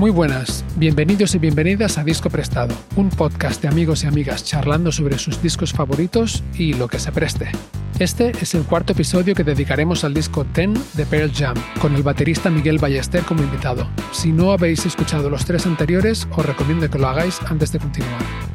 [0.00, 4.92] Muy buenas, bienvenidos y bienvenidas a Disco Prestado, un podcast de amigos y amigas charlando
[4.92, 7.50] sobre sus discos favoritos y lo que se preste.
[7.98, 12.02] Este es el cuarto episodio que dedicaremos al disco Ten de Pearl Jam, con el
[12.02, 13.86] baterista Miguel Ballester como invitado.
[14.10, 18.49] Si no habéis escuchado los tres anteriores, os recomiendo que lo hagáis antes de continuar.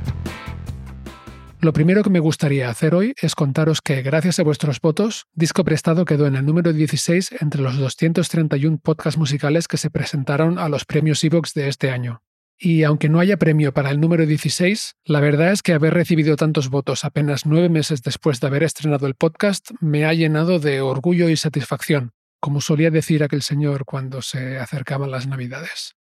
[1.66, 5.64] Lo primero que me gustaría hacer hoy es contaros que, gracias a vuestros votos, Disco
[5.64, 10.70] Prestado quedó en el número 16 entre los 231 podcasts musicales que se presentaron a
[10.70, 12.22] los premios Evox de este año.
[12.56, 16.36] Y aunque no haya premio para el número 16, la verdad es que haber recibido
[16.36, 20.82] tantos votos apenas nueve meses después de haber estrenado el podcast me ha llenado de
[20.82, 25.96] orgullo y satisfacción, como solía decir aquel señor cuando se acercaban las Navidades.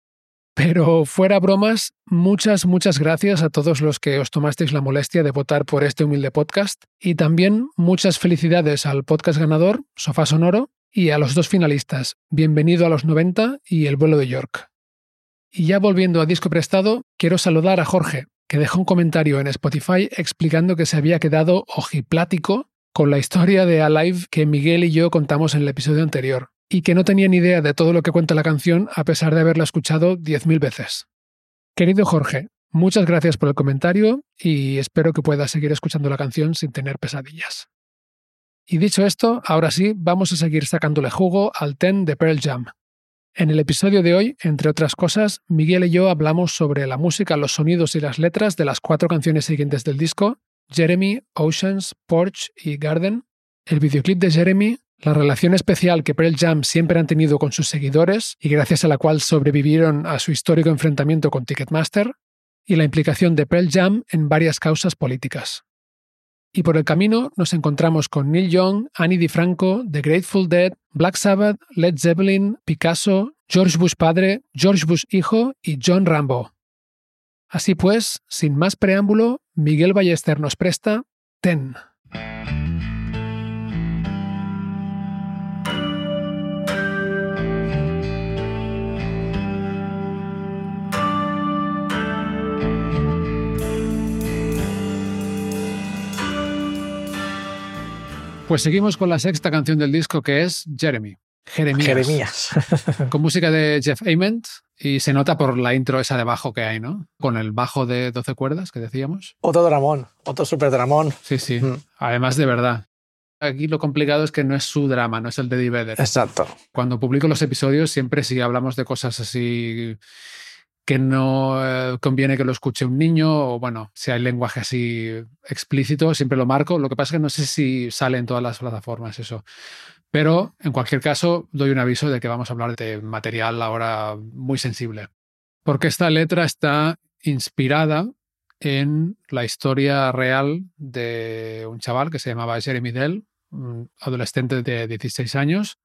[0.55, 5.31] Pero fuera bromas, muchas, muchas gracias a todos los que os tomasteis la molestia de
[5.31, 11.09] votar por este humilde podcast y también muchas felicidades al podcast ganador, Sofá Sonoro, y
[11.09, 14.69] a los dos finalistas, Bienvenido a los 90 y El vuelo de York.
[15.51, 19.47] Y ya volviendo a disco prestado, quiero saludar a Jorge, que dejó un comentario en
[19.47, 24.91] Spotify explicando que se había quedado ojiplático con la historia de Alive que Miguel y
[24.91, 28.01] yo contamos en el episodio anterior y que no tenía ni idea de todo lo
[28.01, 31.05] que cuenta la canción a pesar de haberla escuchado 10.000 veces.
[31.75, 36.55] Querido Jorge, muchas gracias por el comentario y espero que puedas seguir escuchando la canción
[36.55, 37.67] sin tener pesadillas.
[38.65, 42.65] Y dicho esto, ahora sí, vamos a seguir sacándole jugo al Ten de Pearl Jam.
[43.35, 47.37] En el episodio de hoy, entre otras cosas, Miguel y yo hablamos sobre la música,
[47.37, 50.39] los sonidos y las letras de las cuatro canciones siguientes del disco,
[50.69, 53.25] Jeremy, Oceans, Porch y Garden,
[53.65, 57.67] el videoclip de Jeremy, la relación especial que Pearl Jam siempre han tenido con sus
[57.67, 62.13] seguidores y gracias a la cual sobrevivieron a su histórico enfrentamiento con Ticketmaster,
[62.65, 65.63] y la implicación de Pearl Jam en varias causas políticas.
[66.53, 71.15] Y por el camino nos encontramos con Neil Young, Annie DiFranco, The Grateful Dead, Black
[71.15, 76.53] Sabbath, Led Zeppelin, Picasso, George Bush padre, George Bush hijo y John Rambo.
[77.49, 81.03] Así pues, sin más preámbulo, Miguel Ballester nos presta
[81.41, 81.75] Ten.
[98.47, 101.15] Pues seguimos con la sexta canción del disco que es Jeremy.
[101.45, 101.87] Jeremías.
[101.87, 102.49] Jeremías.
[103.09, 106.63] con música de Jeff Ament y se nota por la intro esa de bajo que
[106.63, 107.07] hay, ¿no?
[107.19, 109.37] Con el bajo de 12 cuerdas que decíamos.
[109.41, 111.13] Otro dramón, otro super dramón.
[111.21, 111.59] Sí, sí.
[111.59, 111.77] Mm.
[111.97, 112.87] Además de verdad.
[113.39, 115.99] Aquí lo complicado es que no es su drama, no es el de Eddie Vedder.
[115.99, 116.47] Exacto.
[116.71, 119.97] Cuando publico los episodios siempre sí hablamos de cosas así
[120.85, 125.09] que no eh, conviene que lo escuche un niño o bueno, si hay lenguaje así
[125.47, 126.77] explícito, siempre lo marco.
[126.77, 129.45] Lo que pasa es que no sé si sale en todas las plataformas eso.
[130.11, 134.15] Pero en cualquier caso, doy un aviso de que vamos a hablar de material ahora
[134.15, 135.07] muy sensible.
[135.63, 138.09] Porque esta letra está inspirada
[138.59, 144.87] en la historia real de un chaval que se llamaba Jeremy Dell, un adolescente de
[144.87, 145.77] 16 años,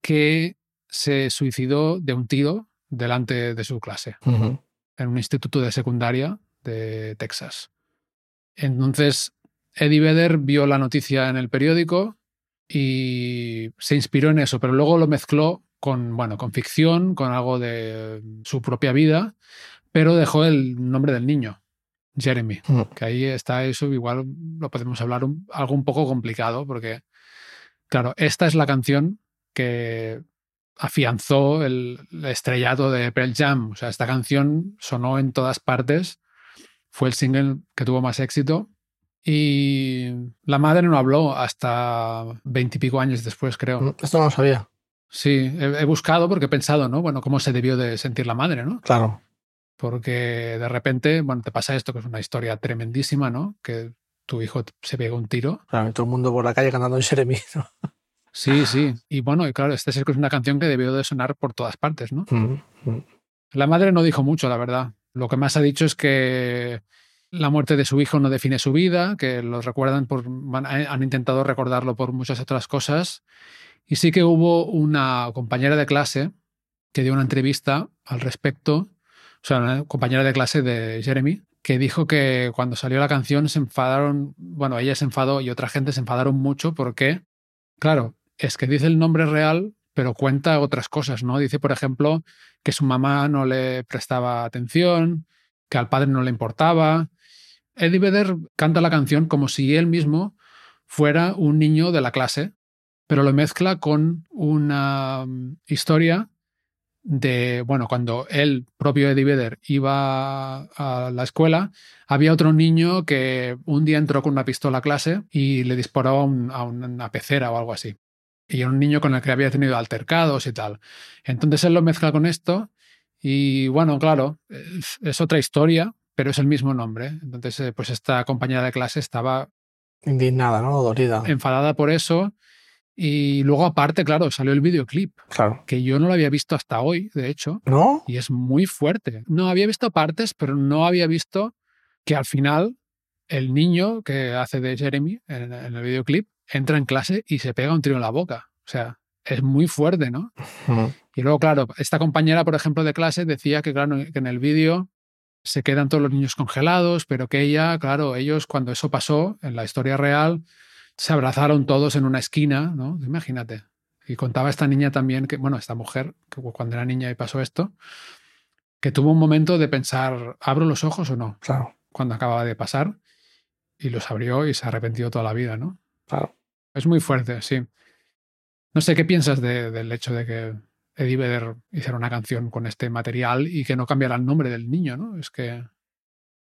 [0.00, 0.56] que
[0.88, 7.16] se suicidó de un tiro delante de su clase en un instituto de secundaria de
[7.16, 7.70] Texas.
[8.56, 9.32] Entonces,
[9.74, 12.16] Eddie Vedder vio la noticia en el periódico
[12.68, 17.58] y se inspiró en eso, pero luego lo mezcló con, bueno, con ficción, con algo
[17.58, 19.34] de su propia vida,
[19.92, 21.62] pero dejó el nombre del niño,
[22.16, 22.60] Jeremy,
[22.94, 24.24] que ahí está eso, igual
[24.58, 27.02] lo podemos hablar algo un poco complicado, porque,
[27.88, 29.18] claro, esta es la canción
[29.52, 30.22] que
[30.76, 33.70] afianzó el, estrellato de Pearl Jam.
[33.72, 36.20] O sea, esta canción sonó en todas partes.
[36.90, 38.68] Fue el single que tuvo más éxito.
[39.24, 40.10] Y
[40.44, 43.80] la madre no habló hasta veintipico años después, creo.
[43.80, 44.68] Mm, esto no lo sabía.
[45.08, 47.00] Sí, he, buscado porque he pensado, ¿no?
[47.00, 48.80] Bueno, cómo se debió de sentir la madre, ¿no?
[48.80, 49.22] Claro.
[49.76, 53.54] Porque de repente, bueno, te pasa esto, que es una historia tremendísima, ¿no?
[53.62, 53.92] Que
[54.26, 55.60] tu hijo se pega un tiro.
[55.68, 57.66] Claro, y todo el mundo por la calle cantando en Jeremy, ¿no?
[58.34, 58.92] Sí, sí.
[59.08, 62.12] Y bueno, y claro, esta es una canción que debió de sonar por todas partes,
[62.12, 62.26] ¿no?
[63.52, 64.92] La madre no dijo mucho, la verdad.
[65.12, 66.82] Lo que más ha dicho es que
[67.30, 71.44] la muerte de su hijo no define su vida, que lo recuerdan por, han intentado
[71.44, 73.22] recordarlo por muchas otras cosas.
[73.86, 76.32] Y sí que hubo una compañera de clase
[76.92, 78.88] que dio una entrevista al respecto, o
[79.42, 83.60] sea, una compañera de clase de Jeremy, que dijo que cuando salió la canción se
[83.60, 87.22] enfadaron, bueno, ella se enfadó y otra gente se enfadaron mucho porque,
[87.78, 91.38] claro, es que dice el nombre real, pero cuenta otras cosas, ¿no?
[91.38, 92.24] Dice, por ejemplo,
[92.62, 95.26] que su mamá no le prestaba atención,
[95.68, 97.08] que al padre no le importaba,
[97.76, 100.36] Eddie Vedder canta la canción como si él mismo
[100.86, 102.52] fuera un niño de la clase,
[103.06, 106.30] pero lo mezcla con una mm, historia
[107.02, 111.70] de, bueno, cuando él, propio Eddie Vedder, iba a la escuela,
[112.06, 116.20] había otro niño que un día entró con una pistola a clase y le disparó
[116.20, 117.96] a, una pecera o algo así.
[118.48, 120.80] Y era un niño con el que había tenido altercados y tal.
[121.24, 122.70] Entonces él lo mezcla con esto
[123.20, 124.38] y, bueno, claro,
[125.00, 127.18] es otra historia, pero es el mismo nombre.
[127.22, 129.48] Entonces, eh, pues esta compañera de clase estaba...
[130.02, 130.82] Indignada, ¿no?
[130.82, 131.22] Dolida.
[131.26, 132.34] Enfadada por eso.
[132.94, 135.16] Y luego, aparte, claro, salió el videoclip.
[135.28, 135.64] Claro.
[135.66, 137.60] Que yo no lo había visto hasta hoy, de hecho.
[137.64, 138.04] ¿No?
[138.06, 139.24] Y es muy fuerte.
[139.26, 141.54] No había visto partes, pero no había visto
[142.04, 142.76] que al final
[143.28, 147.72] el niño que hace de Jeremy en, el videoclip entra en clase y se pega
[147.72, 148.50] un tiro en la boca.
[148.66, 150.32] O sea, es muy fuerte, ¿no?
[151.14, 154.38] Y luego, claro, esta compañera, por ejemplo, de clase decía que, claro, que en el
[154.38, 154.88] vídeo
[155.42, 159.56] se quedan todos los niños congelados, pero que ella, claro, ellos cuando eso pasó en
[159.56, 160.42] la historia real,
[160.96, 162.98] se abrazaron todos en una esquina, ¿no?
[163.02, 163.64] Imagínate.
[164.06, 167.40] Y contaba esta niña también, que, bueno, esta mujer, que cuando era niña y pasó
[167.40, 167.72] esto,
[168.80, 171.38] que tuvo un momento de pensar, ¿abro los ojos o no?
[171.40, 171.76] Claro.
[171.90, 172.98] Cuando acababa de pasar,
[173.78, 175.78] y los abrió y se arrepintió toda la vida, ¿no?
[176.06, 176.34] Claro.
[176.74, 177.64] Es muy fuerte, sí.
[178.74, 180.54] No sé qué piensas del hecho de que
[180.96, 184.70] Eddie Vedder hiciera una canción con este material y que no cambiara el nombre del
[184.70, 185.18] niño, ¿no?
[185.18, 185.64] Es que...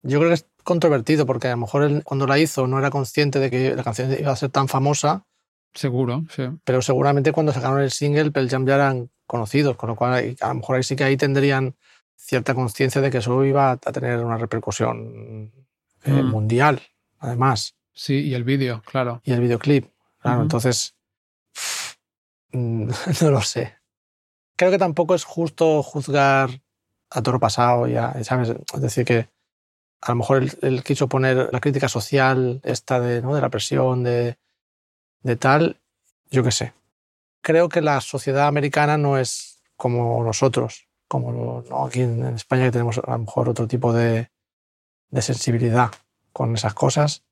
[0.01, 2.91] Yo creo que es controvertido porque a lo mejor él, cuando la hizo no era
[2.91, 5.25] consciente de que la canción iba a ser tan famosa.
[5.73, 6.43] Seguro, sí.
[6.63, 10.47] Pero seguramente cuando sacaron el single, Pearl Jam ya eran conocidos, con lo cual a
[10.47, 11.75] lo mejor ahí sí que ahí tendrían
[12.15, 15.51] cierta conciencia de que eso iba a tener una repercusión
[16.03, 16.29] eh, mm.
[16.29, 16.81] mundial,
[17.19, 17.75] además.
[17.95, 19.21] Sí, y el vídeo, claro.
[19.23, 19.89] Y el videoclip,
[20.19, 20.43] claro.
[20.43, 20.95] Entonces,
[22.51, 23.75] no lo sé
[24.55, 26.61] creo que tampoco es justo juzgar
[27.09, 28.49] a toro pasado, ya, ¿sabes?
[28.73, 29.29] Es decir, que
[30.01, 33.35] a lo mejor él, quiso poner la crítica social, esta de, ¿no?
[33.35, 34.37] de la presión, de,
[35.21, 35.81] de tal,
[36.29, 36.73] yo qué sé.
[37.41, 41.85] Creo que la sociedad americana no es como nosotros, como ¿no?
[41.85, 44.31] aquí en España que tenemos a lo mejor otro tipo de,
[45.09, 45.91] de sensibilidad
[46.33, 47.23] con esas cosas.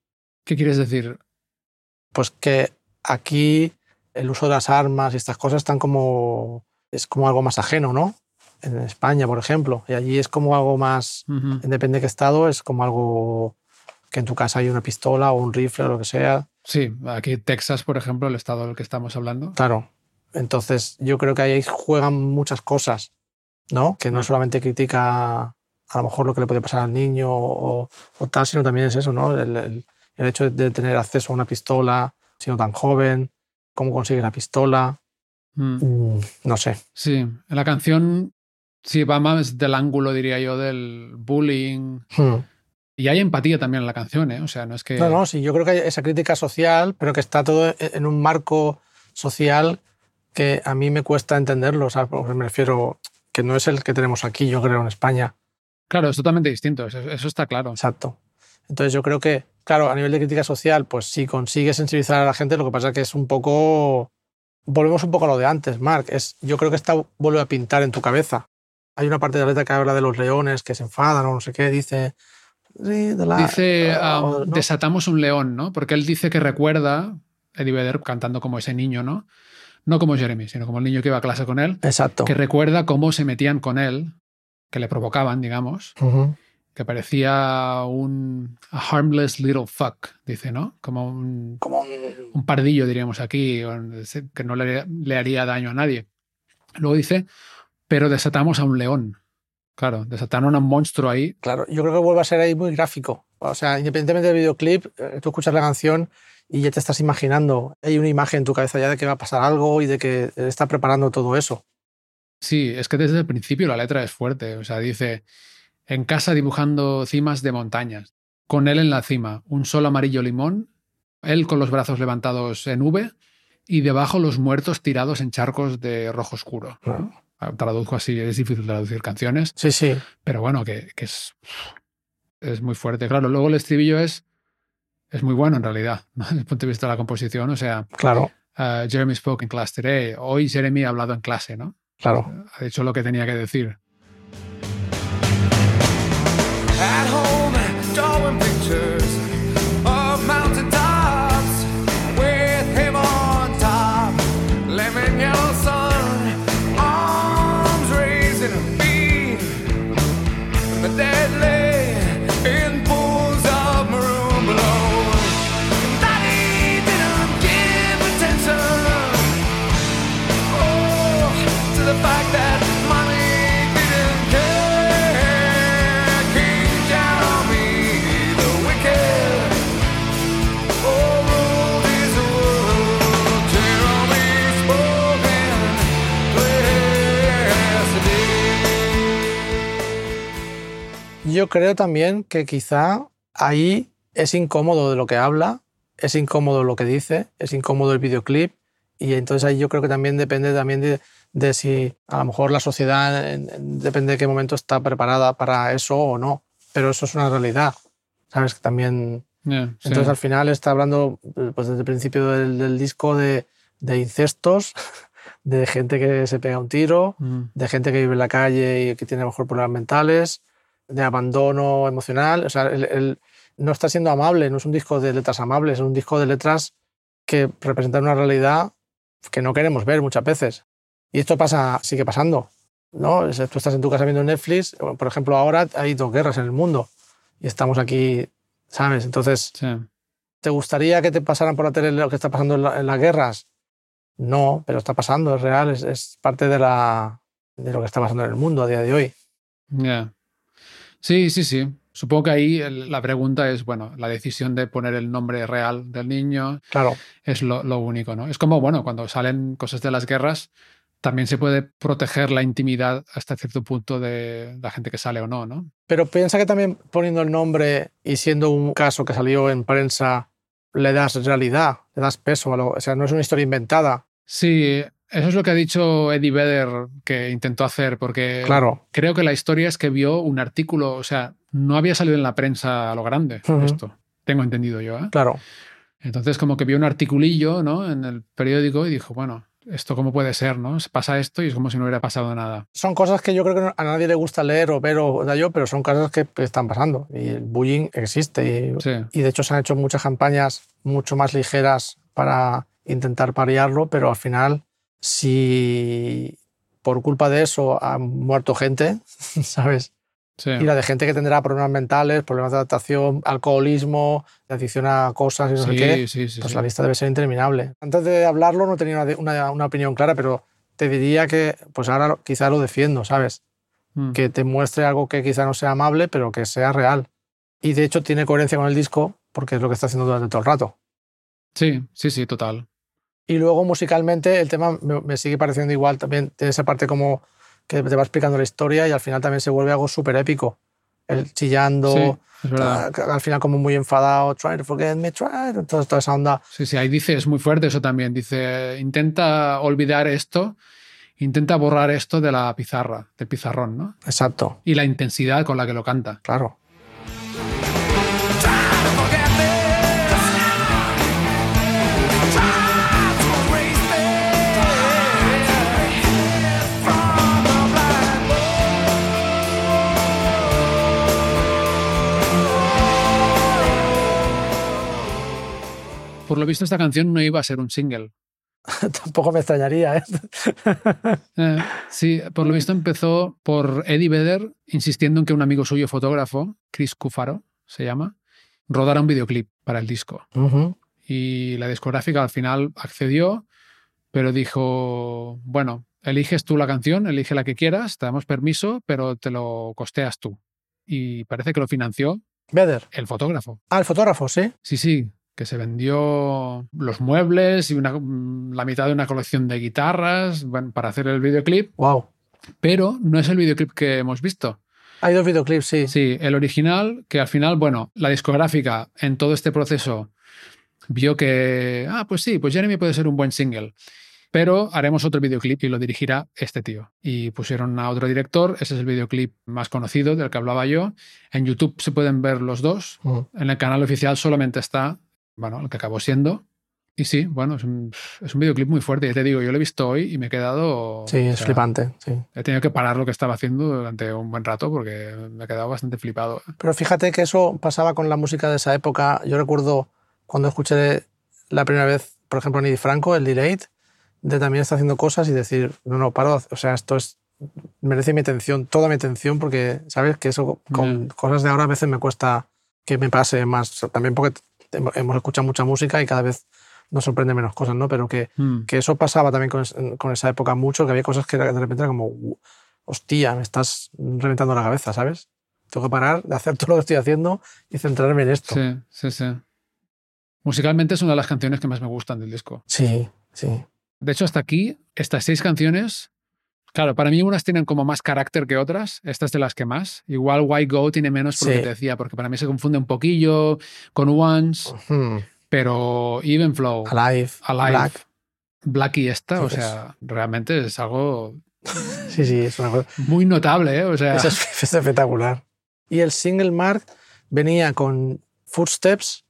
[0.43, 1.19] ¿Qué quieres decir?
[2.11, 2.73] Pues que
[3.03, 3.73] aquí
[4.13, 7.91] el uso de las armas y estas cosas están como es como algo más ajeno,
[7.91, 8.15] ¿no?
[8.61, 9.83] En España, por ejemplo.
[9.87, 13.55] Y allí es como algo más, depende de qué estado, es como algo
[14.09, 16.47] que en tu casa hay una pistola o un rifle o lo que sea.
[16.63, 19.53] Sí, aquí Texas, por ejemplo, el estado del que estamos hablando.
[19.53, 19.89] Claro.
[20.33, 23.11] Entonces, yo creo que ahí juegan muchas cosas,
[23.71, 23.97] ¿no?
[23.99, 25.41] Que no solamente critica
[25.89, 27.89] a lo mejor lo que le puede pasar al niño o,
[28.31, 29.37] tal, sino también es eso, ¿no?
[29.37, 29.85] El, el,
[30.17, 33.31] hecho de tener acceso a una pistola siendo tan joven,
[33.73, 35.01] cómo consigue la pistola,
[35.55, 36.15] Mm.
[36.15, 36.77] Mm, no sé.
[36.93, 38.33] Sí, la canción
[38.83, 41.99] sí va más del ángulo, diría yo, del bullying.
[42.15, 42.35] Hmm.
[42.95, 44.41] Y hay empatía también en la canción, ¿eh?
[44.41, 44.97] O sea, no es que.
[44.97, 47.75] No, no, sí, yo creo que hay esa crítica social, pero que está todo e-,
[47.79, 48.81] en un marco
[49.13, 49.79] social
[50.33, 51.87] que a mí me cuesta entenderlo.
[51.87, 52.99] O sea, me refiero
[53.31, 55.35] que no es el que tenemos aquí, yo creo, en España.
[55.87, 57.71] Claro, es totalmente distinto, eso, eso está claro.
[57.71, 58.17] Exacto.
[58.69, 62.25] Entonces yo creo que, claro, a nivel de crítica social, pues sí consigue sensibilizar a
[62.25, 64.11] la gente, lo que pasa es que es un poco
[64.65, 66.05] volvemos un poco a lo de antes, Mark.
[66.09, 68.49] Es, yo creo que esta vuelve a pintar en tu cabeza.
[68.95, 71.33] Hay una parte de la letra que habla de los leones que se enfadan o
[71.33, 72.13] no sé qué, dice...
[72.75, 75.73] dice, um, desatamos un león, ¿no?
[75.73, 77.15] Porque él dice que recuerda
[77.55, 79.25] Eddie Vedder cantando como ese niño, ¿no?
[79.85, 81.79] No como Jeremy, sino como el niño que iba a clase con él.
[81.81, 82.23] Exacto.
[82.23, 84.13] Que recuerda cómo se metían con él,
[84.69, 85.93] que le provocaban, digamos
[86.73, 90.77] que parecía un harmless little fuck, dice, ¿no?
[90.81, 92.45] Como un, Como un...
[92.45, 93.61] pardillo, diríamos aquí,
[94.33, 96.07] que no le, le, haría daño a nadie.
[96.75, 97.25] Luego dice,
[97.87, 99.17] pero desatamos a un león.
[99.75, 101.33] Claro, desataron a un monstruo ahí.
[101.35, 103.25] Claro, yo creo que vuelve a ser ahí muy gráfico.
[103.39, 106.09] O sea, independientemente del videoclip, eh, tú escuchas la canción
[106.47, 107.75] y ya te estás imaginando.
[107.81, 109.97] Hay una imagen en tu cabeza ya de que va a pasar algo y de
[109.97, 111.65] que está preparando todo eso.
[112.39, 114.57] Sí, es que desde el principio la letra es fuerte.
[114.57, 115.23] O sea, dice,
[115.87, 118.13] en casa dibujando cimas de montañas.
[118.47, 120.69] Con él en la cima, un sol amarillo limón,
[121.21, 123.11] él con los brazos levantados en V
[123.67, 126.79] y debajo los muertos tirados en charcos de rojo oscuro.
[127.39, 129.53] Ah, traduzco así, es difícil traducir canciones.
[129.55, 129.95] Sí, sí.
[130.23, 131.35] Pero bueno, que, es,
[132.41, 133.07] es muy fuerte.
[133.07, 134.25] Claro, luego el estribillo es,
[135.09, 136.25] es muy bueno en realidad, ¿no?
[136.25, 137.49] desde el punto de vista de la composición.
[137.49, 140.15] O sea, Claro, uh, Jeremy spoke in class today.
[140.17, 141.75] Hoy Jeremy ha hablado en clase, ¿no?
[141.97, 142.45] claro.
[142.53, 143.79] Ha dicho lo que tenía que decir.
[146.85, 147.55] At home,
[147.95, 149.22] drawing pictures
[191.53, 195.61] creo también que quizá ahí es incómodo de lo que habla,
[195.97, 198.53] es incómodo lo que dice, es incómodo el videoclip
[198.97, 200.99] y entonces ahí yo creo que también depende también de,
[201.31, 205.33] de si a lo mejor la sociedad en- en- depende de qué momento está preparada
[205.37, 206.41] para eso o no,
[206.73, 207.75] pero eso es una realidad,
[208.29, 209.89] sabes que también Yeah, sí.
[209.89, 211.19] entonces al final está hablando
[211.53, 213.45] pues desde el principio del, del disco de,
[213.81, 214.73] de incestos,
[215.43, 218.91] de gente que se pega un tiro, Mm, de gente que vive en la calle
[218.91, 220.41] y que tiene a lo mejor problemas mentales,
[220.87, 222.45] de abandono emocional.
[222.45, 223.19] O sea, él, él
[223.57, 226.25] no está siendo amable, no es un disco de letras amables, es un disco de
[226.25, 226.73] letras
[227.25, 228.71] que representan una realidad
[229.31, 230.65] que no queremos ver muchas veces.
[231.11, 232.49] Y esto pasa, sigue pasando.
[232.91, 233.21] ¿no?
[233.29, 236.51] Tú estás en tu casa viendo Netflix, por ejemplo, ahora hay dos guerras en el
[236.51, 236.89] mundo
[237.39, 238.29] y estamos aquí,
[238.67, 239.03] ¿sabes?
[239.05, 239.67] Entonces, sí.
[240.41, 242.85] ¿te gustaría que te pasaran por la tele lo que está pasando en, la- en
[242.85, 243.47] las guerras?
[244.17, 247.19] No, pero está pasando, es real, es, es parte de, la,
[247.57, 249.13] de lo que está pasando en el mundo a día de hoy.
[249.75, 250.13] Yeah.
[251.03, 251.67] Sí, sí, sí.
[251.91, 256.07] Supongo que ahí la pregunta es, bueno, la decisión de poner el nombre real del
[256.07, 258.27] niño Claro, es lo, lo único, ¿no?
[258.27, 260.49] Es como, bueno, cuando salen cosas de las guerras,
[261.01, 265.27] también se puede proteger la intimidad hasta cierto punto de la gente que sale o
[265.27, 265.69] no, ¿no?
[265.85, 270.29] pero piensa que también poniendo el nombre y siendo un caso que salió en prensa,
[270.73, 274.07] le das realidad, le das peso, a lo, o sea, no es una historia inventada.
[274.25, 274.83] Sí,
[275.13, 279.23] eso es lo que ha dicho Eddie Vedder que intentó hacer, porque Claro, creo que
[279.23, 282.91] la historia es que vio un artículo, o sea, no había salido en la prensa
[282.91, 285.09] a lo grande esto, tengo entendido yo, ¿eh?
[285.11, 285.39] claro.
[285.99, 287.89] Entonces como que vio un articulillo, ¿no?
[287.89, 290.79] En el periódico y dijo, bueno, esto cómo puede ser, ¿no?
[290.79, 292.67] Se pasa esto y es como si no hubiera pasado nada.
[292.73, 295.35] Son cosas que yo creo que a nadie le gusta leer o ver o da
[295.35, 297.07] yo, pero son cosas que están pasando.
[297.13, 298.75] Y el bullying existe.
[298.77, 303.33] Y, Sí, y de hecho se han hecho muchas campañas mucho más ligeras para intentar
[303.33, 304.63] paliarlo, pero al final,
[305.03, 306.37] si
[306.81, 308.99] por culpa de eso ha muerto gente,
[309.43, 309.93] ¿sabes?
[310.37, 310.49] sí.
[310.51, 315.51] Y la de gente que tendrá problemas mentales, problemas de adaptación, alcoholismo, adicción a cosas
[315.51, 317.73] y no sé Sí, qué, sí, sí, pues la lista debe ser interminable.
[317.81, 320.45] Antes de hablarlo no tenía una, una- una opinión clara, pero
[320.75, 323.43] te diría que pues ahora quizá lo defiendo, ¿sabes?
[323.95, 324.11] Mm.
[324.13, 327.09] que te muestre algo que quizá no sea amable, pero que sea real.
[327.61, 330.27] Y de hecho tiene coherencia con el disco porque es lo que está haciendo durante
[330.29, 330.77] todo el rato.
[331.53, 332.67] Sí, sí, sí, total.
[333.27, 337.23] Y luego musicalmente el tema me, sigue pareciendo igual, también tiene esa parte como
[337.67, 340.57] que te va explicando la historia y al final también se vuelve algo súper épico.
[341.07, 345.85] El chillando, Sí, ah, al final como muy enfadado, trying to forget me, try, toda,
[345.85, 346.41] toda esa onda.
[346.49, 348.13] Sí, sí, ahí dice, es muy fuerte eso también.
[348.13, 350.57] Dice, intenta olvidar esto,
[351.17, 353.95] intenta borrar esto de la pizarra, del pizarrón, ¿no?
[354.05, 356.19] Exacto, Y la intensidad con la que lo canta.
[356.21, 356.57] claro.
[376.33, 378.11] Por lo visto, esta canción no iba a ser un single.
[379.03, 379.97] Tampoco me extrañaría.
[379.97, 380.03] ¿eh?
[381.37, 381.57] Eh,
[381.91, 386.57] sí, por lo visto empezó por Eddie Vedder insistiendo en que un amigo suyo fotógrafo,
[386.71, 388.17] Chris Cufaro, se llama,
[388.67, 390.25] rodara un videoclip para el disco.
[391.07, 393.45] Y la discográfica al final accedió,
[394.09, 399.17] pero dijo, bueno, eliges tú la canción, elige la que quieras, te damos permiso, pero
[399.17, 400.39] te lo costeas tú.
[400.83, 402.87] Y parece que lo financió Vedder.
[402.91, 403.61] el fotógrafo.
[403.69, 404.51] Ah, el fotógrafo, sí.
[404.63, 409.47] Sí, sí, que se vendió los muebles y una- mm, la mitad de una colección
[409.47, 412.05] de guitarras bueno, para hacer el videoclip, Wow.
[412.59, 414.59] pero no es el videoclip que hemos visto.
[415.01, 415.87] Hay dos videoclips, sí.
[415.87, 420.11] Sí, el original, que al final, bueno, la discográfica en todo este proceso
[420.87, 423.73] vio que, ah, pues sí, pues Jeremy puede ser un buen single.
[424.31, 426.91] Pero haremos otro videoclip y lo dirigirá este tío.
[427.03, 430.93] Y pusieron a otro director, ese es el videoclip más conocido del que hablaba yo.
[431.31, 432.99] En YouTube se pueden ver los dos.
[433.35, 434.97] En el canal oficial solamente está,
[435.35, 436.43] bueno, el que acabó siendo.
[436.95, 439.07] Y sí, bueno, es un, es un videoclip muy fuerte.
[439.07, 441.05] Ya te digo, yo lo he visto hoy y me he quedado...
[441.07, 441.91] Sí, es o sea, flipante.
[441.97, 442.13] Sí.
[442.35, 445.47] He tenido que parar lo que estaba haciendo durante un buen rato porque me he
[445.47, 446.43] quedado bastante flipado.
[446.59, 449.21] Pero fíjate que eso pasaba con la música de esa época.
[449.25, 449.87] Yo recuerdo
[450.27, 451.05] cuando escuché
[451.49, 453.61] la primera vez, por ejemplo, Nidhi Franco, el Delayed,
[454.21, 457.17] de también está haciendo cosas y decir, no, no, paro, o sea, esto es
[457.81, 461.15] merece mi atención, toda mi atención, porque sabes que eso con Ya.
[461.15, 462.47] cosas de ahora a veces me cuesta
[462.85, 464.39] que me pase más, también porque
[464.73, 466.47] hemos escuchado mucha música y cada vez
[466.91, 467.87] nos sorprende menos cosas, ¿no?
[467.87, 468.65] Pero que, Mm.
[468.65, 469.63] que eso pasaba también con,
[469.97, 472.37] con esa época mucho, que había cosas que de repente era como, "Uh,
[472.85, 475.29] hostia, me estás reventando la cabeza, ¿sabes?
[475.69, 478.53] Tengo que parar de hacer todo lo que estoy haciendo y centrarme en esto.
[478.55, 479.25] Sí, sí, sí.
[480.43, 482.63] Musicalmente es una de las canciones que más me gustan del disco.
[482.67, 483.63] Sí, sí.
[483.99, 486.11] De hecho, hasta aquí, estas seis canciones,
[486.73, 490.03] claro, para mí unas tienen como más carácter que otras, estas de las que más.
[490.07, 491.59] Igual Why Go tiene menos por lo Sí.
[491.59, 493.57] que te decía, porque para mí se confunde un poquillo
[493.93, 494.71] con Once,
[495.49, 498.07] pero Even Flow, Alive, Alive, Black.
[498.65, 501.35] Black y esta, o sea, realmente es algo
[502.09, 502.89] Sí, sí, es una cosa.
[502.97, 503.85] muy notable, ¿eh?
[503.85, 505.43] O sea, Es, es espectacular.
[505.89, 506.83] Y el single Mark
[507.29, 509.22] venía con Footsteps.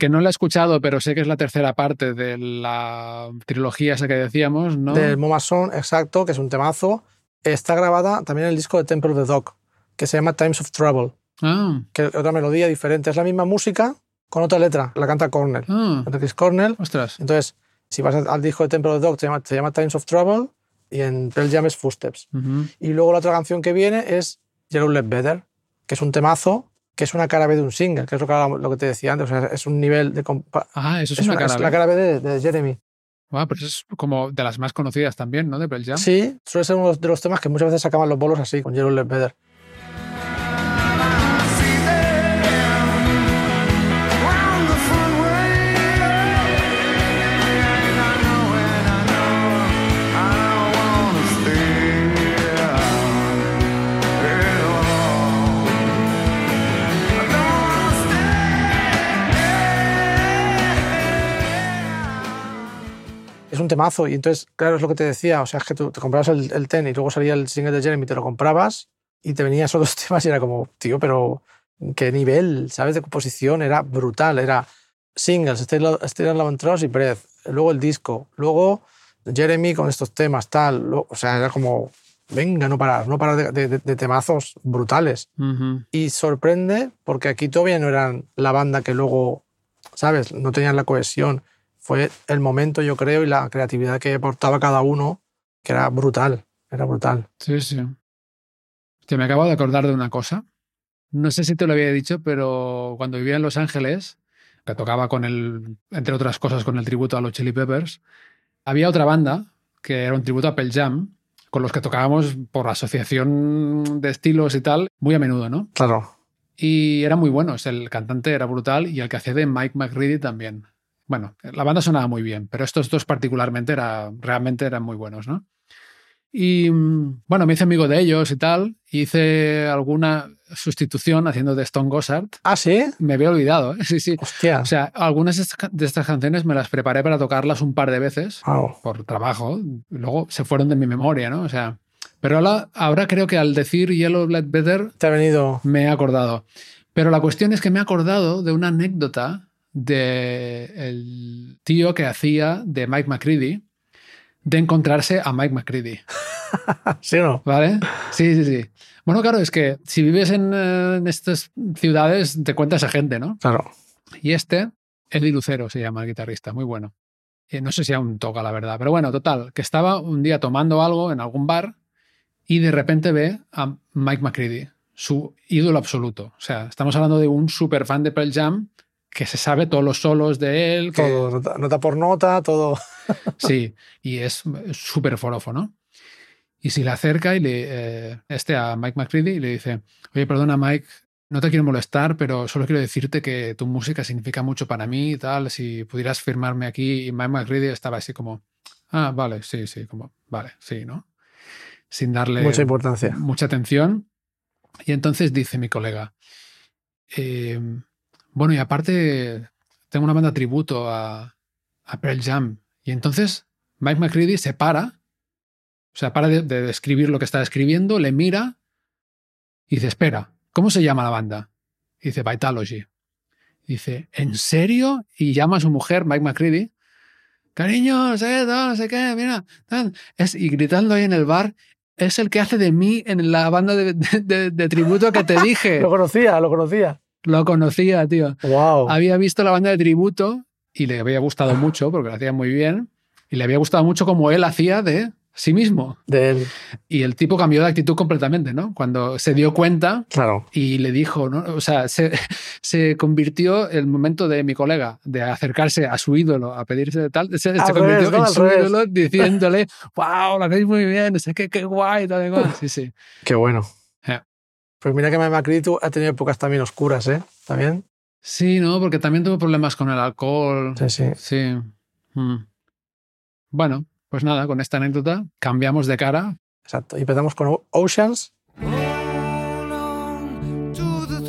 [0.00, 3.94] Que no la he escuchado, pero sé que es la tercera parte de la trilogía
[3.94, 4.94] esa que decíamos, ¿no?
[4.94, 7.04] del Moma Son, exacto, que es un temazo.
[7.44, 9.54] Está grabada también en el disco de Temple of the Dog,
[9.96, 13.08] que se llama Times of Trouble, Ah, que es otra melodía diferente.
[13.10, 13.94] Es la misma música
[14.28, 16.74] con otra letra, la canta Cornell, ah, Chris Cornell.
[16.78, 17.18] ostras.
[17.20, 17.54] Entonces,
[17.88, 20.04] si vas al disco de Temple of the Dog, se llama, se llama Times of
[20.04, 20.48] Trouble
[20.90, 22.28] y en Pearl Jam es Footsteps.
[22.78, 25.44] Y luego la otra canción que viene es Yellow Let Better,
[25.86, 26.69] que es un temazo,
[27.00, 28.84] que es una cara B de un single, que es lo que, lo que te
[28.84, 29.24] decía antes.
[29.24, 30.22] O sea, es un nivel de.
[30.74, 31.54] Ah, eso es, es una una- cara.
[31.54, 31.72] es la B.
[31.72, 32.78] cara B de, de Jeremy.
[33.30, 35.58] Ah, pero eso es como de las más conocidas también, ¿no?
[35.58, 35.96] De Pearl Jam.
[35.96, 38.74] Sí, suele ser uno de los temas que muchas veces sacaban los bolos así, con
[38.74, 39.06] Yellow Let
[63.70, 66.00] temazo y entonces, claro, es lo que te decía, o sea, es que tú te
[66.00, 68.88] comprabas el, el ten y luego salía el single de Jeremy, te lo comprabas
[69.22, 71.42] y te venían esos dos temas y era como, tío, pero
[71.96, 72.94] qué nivel, ¿sabes?
[72.94, 74.66] De composición, era brutal, era
[75.16, 78.82] singles, Still Love and Trust y Breath, luego el disco, luego
[79.34, 81.90] Jeremy con estos temas, tal, o sea, era como,
[82.30, 85.28] venga, no parar, no parar de, de- de- temazos brutales.
[85.38, 85.82] Ujú.
[85.90, 89.42] Y sorprende porque aquí todavía no eran la banda que luego,
[89.94, 90.32] ¿sabes?
[90.32, 91.42] No tenían la cohesión.
[91.80, 95.22] Fue el momento, yo creo, y la creatividad que aportaba cada uno,
[95.64, 97.28] que era brutal, era brutal.
[97.38, 97.80] Sí, sí.
[99.00, 100.44] Hostia, me acabo de acordar de una cosa.
[101.10, 104.18] No sé si te lo había dicho, pero cuando vivía en Los Ángeles,
[104.64, 108.02] que tocaba con el, entre otras cosas, con el tributo a los Chili Peppers,
[108.64, 111.16] había otra banda que era un tributo a Pearl Jam,
[111.50, 115.68] con los que tocábamos por asociación de estilos y tal, muy a menudo, ¿no?
[115.74, 116.14] Claro.
[116.56, 117.66] Y eran muy buenos.
[117.66, 120.66] El cantante era brutal y el que hacía de Mike McReady también.
[121.10, 125.26] Bueno, la banda sonaba muy bien, pero estos dos particularmente era, realmente eran muy buenos,
[125.26, 125.44] ¿no?
[126.32, 128.76] Y mm, bueno, me hice amigo de ellos y tal.
[128.88, 132.26] y Hice alguna sustitución haciendo de Stone Gossard.
[132.44, 132.84] Ah, sí.
[133.00, 133.78] Me había olvidado, ¿eh?
[133.84, 134.14] sí, sí.
[134.20, 134.60] Hostia.
[134.60, 138.40] O sea, algunas de estas- canciones me las preparé para tocarlas un par de veces
[138.46, 138.76] Wow.
[138.80, 139.58] por trabajo.
[139.88, 141.42] Luego se fueron de mi memoria, ¿no?
[141.42, 141.78] O sea,
[142.20, 145.60] pero ahora, ahora creo que al decir Yellow Let Better Te ha venido.
[145.64, 146.44] me he acordado.
[146.92, 152.06] Pero la cuestión es que me he acordado de una anécdota de el tío que
[152.06, 153.62] hacía de Mike McCready
[154.42, 156.00] de encontrarse a Mike McCready,
[157.00, 157.42] ¿Sí o no?
[157.44, 157.78] ¿vale?
[158.10, 158.70] Sí, sí, sí.
[159.04, 163.38] Bueno, claro, es que si vives en, en estas ciudades te cuentas a gente, ¿no?
[163.40, 163.70] Claro.
[164.22, 164.70] Y este,
[165.10, 166.94] Eddie Lucero se llama el guitarrista, muy bueno.
[167.48, 170.38] Eh, no sé si aún toca, la verdad, pero bueno, total, que estaba un día
[170.38, 171.74] tomando algo en algún bar
[172.46, 176.32] y de repente ve a Mike McCready, su ídolo absoluto.
[176.36, 178.68] O sea, estamos hablando de un super fan de Pearl Jam
[179.10, 180.92] que se sabe todos los solos de él.
[180.92, 182.78] Que, Todo, nota, nota por nota, todo.
[183.38, 185.74] Sí, y es súper forofo, ¿no?
[186.60, 189.80] Y si le acerca y le, eh, este a Mike McCready y le dice,
[190.14, 190.86] oye, perdona Mike,
[191.30, 195.12] no te quiero molestar, pero solo quiero decirte que tu música significa mucho para mí
[195.12, 197.06] y tal, si pudieras firmarme aquí.
[197.06, 198.42] Y Mike McCready estaba así como,
[198.90, 201.08] ah, vale, sí, sí, como, vale, sí, ¿no?
[201.88, 203.16] Sin darle Mucha importancia.
[203.16, 204.08] mucha atención.
[204.86, 206.14] Y entonces dice mi colega,
[207.16, 207.58] eh,
[208.32, 209.48] bueno, y aparte
[209.88, 211.36] tengo una banda tributo a,
[212.00, 212.58] Pearl Jam.
[212.84, 213.46] Y entonces
[213.78, 215.00] Mike McCready se para,
[215.92, 218.58] o sea, para de, de escribir lo que está escribiendo, le mira
[219.68, 221.50] y dice, espera, ¿cómo se llama la banda?
[222.00, 222.84] Dice, Vitalogy.
[223.66, 225.04] Dice, ¿en serio?
[225.16, 226.72] Y llama a su mujer, Mike McCready,
[227.54, 229.44] cariño, no sé qué, tal, no sé qué, mira.
[230.16, 231.54] Es, y gritando ahí en el bar,
[231.96, 233.92] es el que hace de mí en la banda de-
[234.50, 235.80] de tributo que te dije.
[235.82, 237.00] Lo conocía, lo conocía.
[237.24, 238.36] Lo conocía, tío.
[238.42, 238.88] Wow.
[238.90, 242.50] Había visto la banda de tributo y le había gustado mucho porque lo hacía muy
[242.50, 242.88] bien.
[243.28, 245.96] Y le había gustado mucho como él hacía de sí mismo.
[246.06, 246.46] De él.
[246.88, 248.74] Y el tipo cambió de actitud completamente, ¿no?
[248.74, 250.46] Cuando se dio cuenta Claro.
[250.52, 251.44] y le dijo, ¿no?
[251.54, 252.10] O sea, se,
[252.62, 257.10] se convirtió el momento de mi colega de acercarse a su ídolo a pedirse de
[257.10, 258.26] tal, se, se convirtió revés, ¿no?
[258.26, 258.58] en su revés.
[258.68, 262.52] ídolo diciéndole, wow, lo hacéis muy bien, no sé qué, qué guay, tal y cual".
[262.58, 262.90] Sí, sí.
[263.24, 263.64] Qué bueno.
[264.80, 265.18] Pues mira que
[265.60, 267.22] tú- ha tenido épocas también oscuras, ¿eh?
[267.46, 267.84] También.
[268.22, 268.80] Sí, ¿no?
[268.80, 270.74] Porque también tuvo problemas con el alcohol.
[270.78, 271.04] Sí, sí.
[271.16, 271.56] Sí.
[272.14, 272.46] Mm.
[273.50, 276.36] Bueno, pues nada, con esta anécdota cambiamos de cara.
[276.64, 276.96] Exacto.
[276.96, 278.32] Y empezamos con Oceans.
[278.62, 281.20] Hold on to the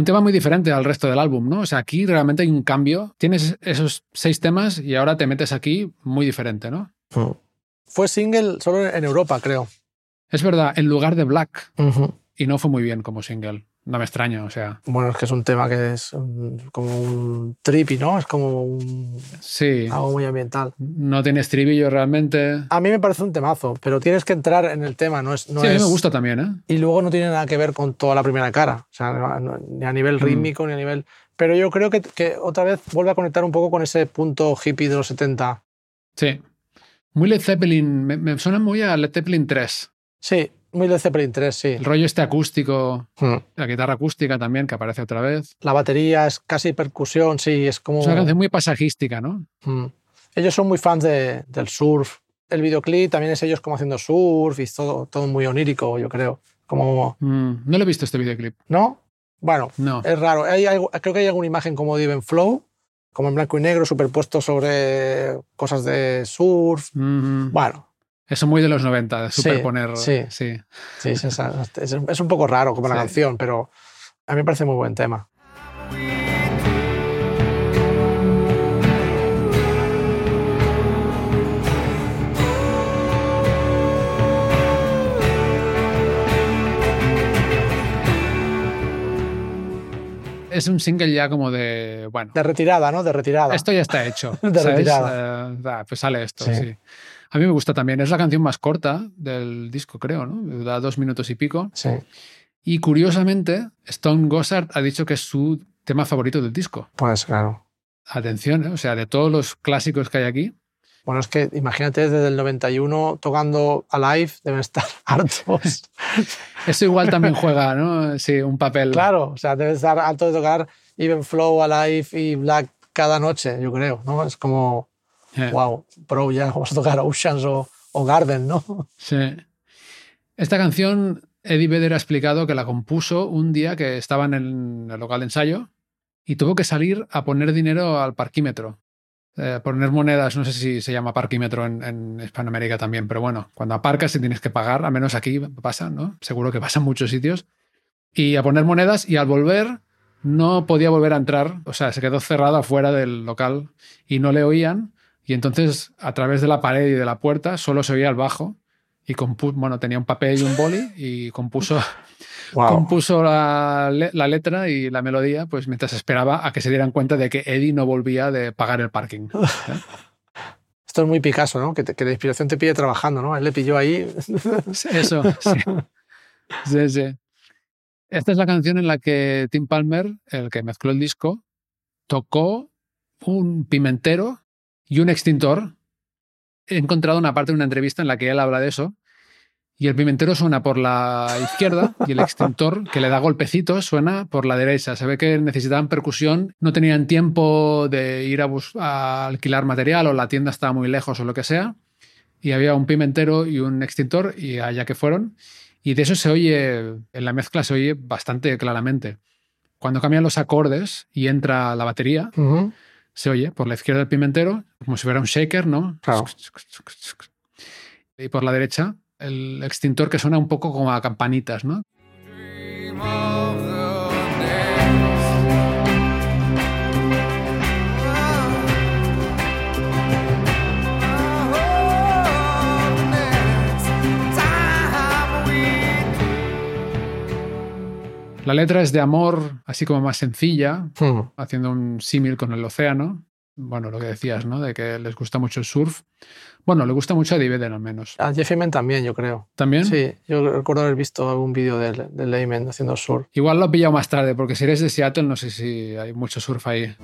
[0.00, 1.60] Un tema muy diferente al resto del álbum, ¿no?
[1.60, 3.14] O sea, aquí realmente hay un cambio.
[3.18, 6.90] Tienes esos seis temas y ahora te metes aquí muy diferente, ¿no?
[7.84, 9.68] Fue single solo en Europa, creo.
[10.30, 11.74] Es verdad, en lugar de Black.
[12.34, 13.66] Y no fue muy bien como single.
[13.86, 14.80] No me extraña, o sea.
[14.84, 18.18] Bueno, es que es un tema que es mm, como un trippy, ¿no?
[18.18, 19.88] Es como un, Sí.
[19.90, 20.74] algo muy ambiental.
[20.78, 22.62] No tiene estribillo realmente.
[22.68, 25.48] A mí me parece un temazo, pero tienes que entrar en el tema, no es...
[25.48, 26.54] No sí, a mí me gusta también, ¿eh?
[26.68, 29.58] Y luego no tiene nada que ver con toda la primera cara, o sea, no-
[29.58, 30.24] ni a nivel Mm.
[30.24, 31.04] rítmico, ni a nivel...
[31.36, 34.54] Pero yo creo que, que otra vez vuelve a conectar un poco con ese punto
[34.62, 35.62] hippie de los 70.
[36.14, 36.38] Sí.
[37.14, 38.04] Muy Led Zeppelin.
[38.04, 39.90] Me, me suena muy a Led Zeppelin 3.
[40.20, 41.68] Sí, muy Led Zeppelin 3, sí.
[41.68, 43.36] El rollo este acústico, Mm.
[43.56, 45.56] la guitarra acústica también, que aparece otra vez.
[45.60, 48.00] La batería es casi percusión, sí, es como...
[48.00, 49.44] Es una canción muy pasajística, ¿no?
[49.64, 49.86] Mm.
[50.34, 52.18] Ellos son muy fans de- del surf.
[52.48, 56.08] El videoclip también es ellos como haciendo surf y es todo, todo muy onírico, yo
[56.08, 56.40] creo.
[56.66, 57.16] Como...
[57.20, 58.54] Mm, no lo he visto este videoclip.
[58.68, 58.98] ¿No?
[59.40, 60.02] Bueno, No.
[60.04, 60.44] es raro.
[60.44, 62.62] Hay algo- creo que hay alguna imagen como de Even Flow,
[63.12, 66.90] como en blanco y negro, superpuesto sobre cosas de surf.
[66.94, 67.50] Mhm.
[67.52, 67.88] Bueno,
[68.30, 69.96] Eso muy de los 90, de superponer.
[69.96, 70.24] sí.
[70.28, 70.56] sí.
[70.98, 72.98] sí, es, esa- es- es un poco raro como la Sí.
[73.00, 73.70] canción, pero
[74.26, 75.28] a mí me parece muy buen tema.
[90.50, 92.08] Es un single ya como de.
[92.10, 93.04] Bueno, De retirada, ¿no?
[93.04, 93.54] De retirada.
[93.54, 94.36] esto ya está hecho.
[94.42, 94.76] De ¿sabes?
[94.78, 95.50] retirada.
[95.52, 96.54] Eh, da, pues sale esto, Sí.
[96.54, 96.76] sí.
[97.30, 98.00] A mí me gusta también.
[98.00, 100.64] Es la canción más corta del disco, creo, ¿no?
[100.64, 101.70] Da dos minutos y pico.
[101.74, 101.90] Sí.
[102.62, 106.88] Y curiosamente, Stone Gossard ha dicho que es su tema favorito del disco.
[106.96, 107.64] Pues claro.
[108.06, 108.68] Atención, ¿eh?
[108.68, 110.52] o sea, de todos los clásicos que hay aquí,
[111.04, 115.84] Bueno, es que imagínate desde el 91 tocando Alive, deben estar hartos.
[116.66, 118.18] eso igual también juega, ¿no?
[118.18, 118.90] Sí, un papel.
[118.90, 123.58] claro, o sea, deben estar hartos de tocar Even Flow, Alive y Black cada noche,
[123.62, 124.24] yo creo, ¿no?
[124.24, 124.89] Es como,
[125.36, 128.88] Eh, wow, bro, ya vamos a tocar Oceans o, o Garden, ¿no?
[128.96, 129.36] sí.
[130.36, 134.86] Esta canción, Eddie Vedder ha explicado que la compuso un día que estaba en el,
[134.98, 135.68] local de ensayo
[136.24, 138.78] y tuvo que salir a poner dinero al parquímetro.
[139.36, 143.50] Eh, poner monedas, no sé si se llama parquímetro en, en Hispanoamérica también, pero bueno,
[143.54, 146.16] cuando aparcas y tienes que pagar, al menos aquí pasa, ¿no?
[146.20, 147.46] Seguro que pasa en muchos sitios.
[148.12, 149.80] Y a poner monedas y al volver
[150.22, 153.70] no podía volver a entrar, o sea, se quedó cerrado afuera del local
[154.06, 154.92] y no le oían.
[155.24, 158.14] Y entonces, a través de la pared y de la puerta, solo se oía el
[158.16, 158.56] bajo.
[159.06, 159.14] Y
[159.54, 161.80] bueno, tenía un papel y un boli y compuso,
[162.52, 162.68] Wow.
[162.68, 166.90] compuso la, le- la letra y la melodía, pues mientras esperaba a que se dieran
[166.90, 169.28] cuenta de que Eddie no volvía de pagar el parking.
[170.86, 171.72] Esto es muy Picasso, ¿no?
[171.74, 173.36] Que, te- que la inspiración te pille trabajando, ¿no?
[173.36, 174.12] Él le pilló ahí.
[174.90, 175.58] Eso, sí.
[176.66, 177.04] Sí, sí.
[178.08, 181.44] Esta es la canción en la que Tim Palmer, el que mezcló el disco,
[182.08, 182.70] tocó
[183.24, 184.40] un pimentero
[184.90, 185.76] y un extintor.
[186.66, 188.94] He encontrado una parte de una entrevista en la que él habla de eso.
[189.78, 194.26] Y el pimentero suena por la izquierda y el extintor, que le da golpecitos, suena
[194.26, 194.94] por la derecha.
[194.94, 200.28] Se ve que necesitaban percusión, no tenían tiempo de ir a, alquilar material o la
[200.28, 201.76] tienda estaba muy lejos o lo que sea.
[202.42, 205.36] Y había un pimentero y un extintor y allá que fueron.
[205.82, 209.16] Y de eso se oye, en la mezcla se oye bastante claramente.
[209.78, 212.72] Cuando cambian los acordes y entra la batería, Ujú.
[213.14, 215.98] Se oye por la izquierda el pimentero, como si fuera un shaker, ¿no?
[216.02, 216.24] Claro.
[218.16, 221.82] Y por la derecha el extintor que suena un poco como a campanitas, ¿no?
[238.46, 241.30] La letra es de amor, así como más sencilla, Hmm.
[241.36, 243.22] haciendo un símil con el océano.
[243.56, 244.58] Bueno, lo que decías, ¿no?
[244.60, 246.02] De que les gusta mucho el surf.
[246.64, 248.14] Bueno, le gusta mucho a David al menos.
[248.18, 249.48] A Jeff Ament también, yo creo.
[249.54, 249.84] ¿También?
[249.84, 253.26] Sí, yo recuerdo haber visto algún vídeo de, de Layman haciendo surf.
[253.34, 256.12] Igual lo he pillado más tarde, porque si eres de Seattle, no sé si hay
[256.14, 256.94] mucho surf ahí.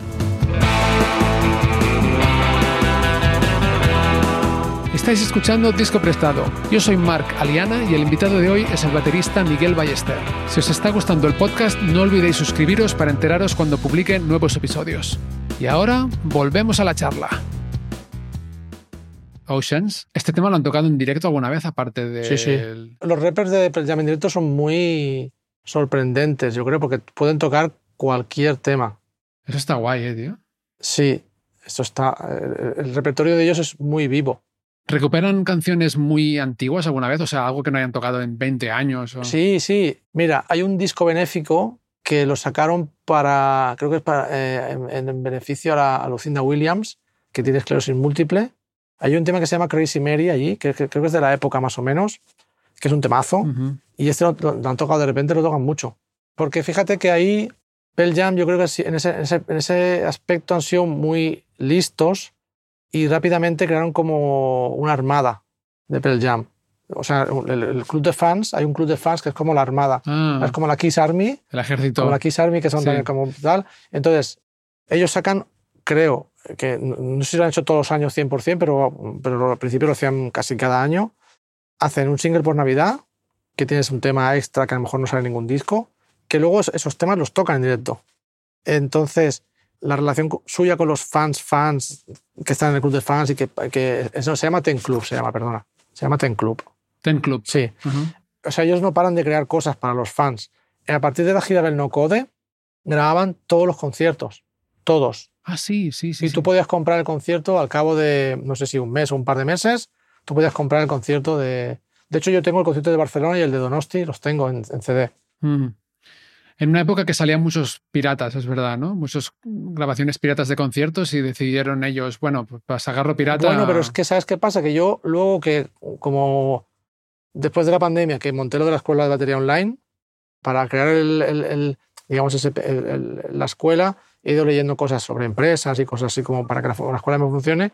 [5.07, 6.42] Estáis escuchando Disco Prestado.
[6.69, 10.16] Yo soy Mark Aliana y el invitado de hoy es el baterista Miguel Ballester.
[10.49, 15.21] Si os está gustando el podcast, no olvidéis suscribiros para enteraros cuando publique nuevos episodios.
[15.61, 17.29] Y ahora, volvemos a la charla.
[19.47, 22.25] Oceans, este tema lo han tocado en directo alguna vez, aparte de...
[22.25, 22.97] Sí, sí.
[23.01, 28.57] Los rappers de Pearl en directo son muy sorprendentes, yo creo, porque pueden tocar cualquier
[28.57, 28.99] tema.
[29.45, 30.38] Eso está guay, ¿eh, tío?
[30.81, 31.23] Sí,
[31.64, 32.12] esto está.
[32.77, 34.42] El, el repertorio de ellos es muy vivo.
[34.88, 37.20] ¿Recuperan canciones muy antiguas alguna vez?
[37.20, 39.16] O sea, algo que no hayan tocado en 20 años.
[39.16, 39.99] o- Sí, sí.
[40.12, 45.09] Mira, hay un disco benéfico que lo sacaron para, creo que es para, eh, en,
[45.09, 46.99] en beneficio a, la, a Lucinda Williams,
[47.33, 48.51] que tiene esclerosis múltiple.
[48.99, 51.20] Hay un tema que se llama Crazy Mary allí, que, que creo que es de
[51.20, 52.20] la época más o menos,
[52.81, 53.44] que es un temazo.
[53.96, 55.96] Y este lo, lo han tocado de repente, lo tocan mucho.
[56.37, 57.51] Porque fíjate que ahí
[57.96, 61.42] Pearl Jam, yo creo que en ese, en ese- en ese aspecto han sido muy
[61.59, 62.33] listos
[62.96, 65.42] y rápidamente crearon como una armada
[65.88, 66.46] de Pearl Jam.
[66.94, 69.52] O sea, el, el club de fans, hay un club de fans que es como
[69.54, 70.02] la armada.
[70.06, 72.02] Ah, Es como la Kiss Army, el ejército.
[72.02, 72.85] como la Kiss Army, que son Sí.
[72.87, 73.66] también como tal.
[73.90, 74.38] Entonces,
[74.88, 75.46] ellos sacan,
[75.85, 79.59] creo, que no sé si lo han hecho todos los años 100%, pero, pero al
[79.59, 81.12] principio lo hacían casi cada año.
[81.80, 83.00] Hacen un single por Navidad,
[83.56, 85.90] que tienes un tema extra que a lo mejor no sale en ningún disco,
[86.28, 88.00] que luego es- esos temas los tocan en directo.
[88.64, 89.42] Entonces,
[89.81, 92.05] la relación suya con los fans, fans
[92.45, 95.05] que están en el club de fans y que, que eso se llama Ten Club,
[95.05, 95.67] se llama, perdona.
[95.93, 96.62] Se llama Ten Club.
[97.03, 97.43] Ten Club.
[97.45, 97.99] Sí Ujú.
[98.45, 100.51] o sea, ellos no paran de crear cosas para los fans.
[100.89, 102.27] A partir de la gira del No Code,
[102.85, 104.45] grababan todos los conciertos.
[104.85, 105.31] Todos.
[105.43, 106.27] Ah, sí, sí, sí.
[106.27, 106.35] y sí.
[106.35, 109.25] tú podías comprar el concierto al cabo de, no sé si un mes o un
[109.25, 109.91] par de meses,
[110.25, 111.81] tú podías comprar el concierto de...
[112.09, 114.62] De hecho, yo tengo el concierto de Barcelona y el de Donosti, los tengo en,
[114.71, 115.11] en CD.
[115.43, 115.73] Ujú.
[116.59, 118.95] En una época que salían muchos piratas, es verdad, ¿no?
[118.95, 123.47] Muchas grabaciones piratas de conciertos y decidieron ellos, bueno, pues sacarlo pirata.
[123.47, 124.62] Bueno, pero es que, ¿sabes qué pasa?
[124.62, 126.66] Que yo luego que, como
[127.35, 129.77] después de la pandemia, que monté lo de la escuela de batería online,
[130.42, 135.27] para crear el, el- el, digamos, ese, el- la escuela, he ido leyendo cosas sobre
[135.27, 137.73] empresas y cosas así como para que la, la escuela me funcione.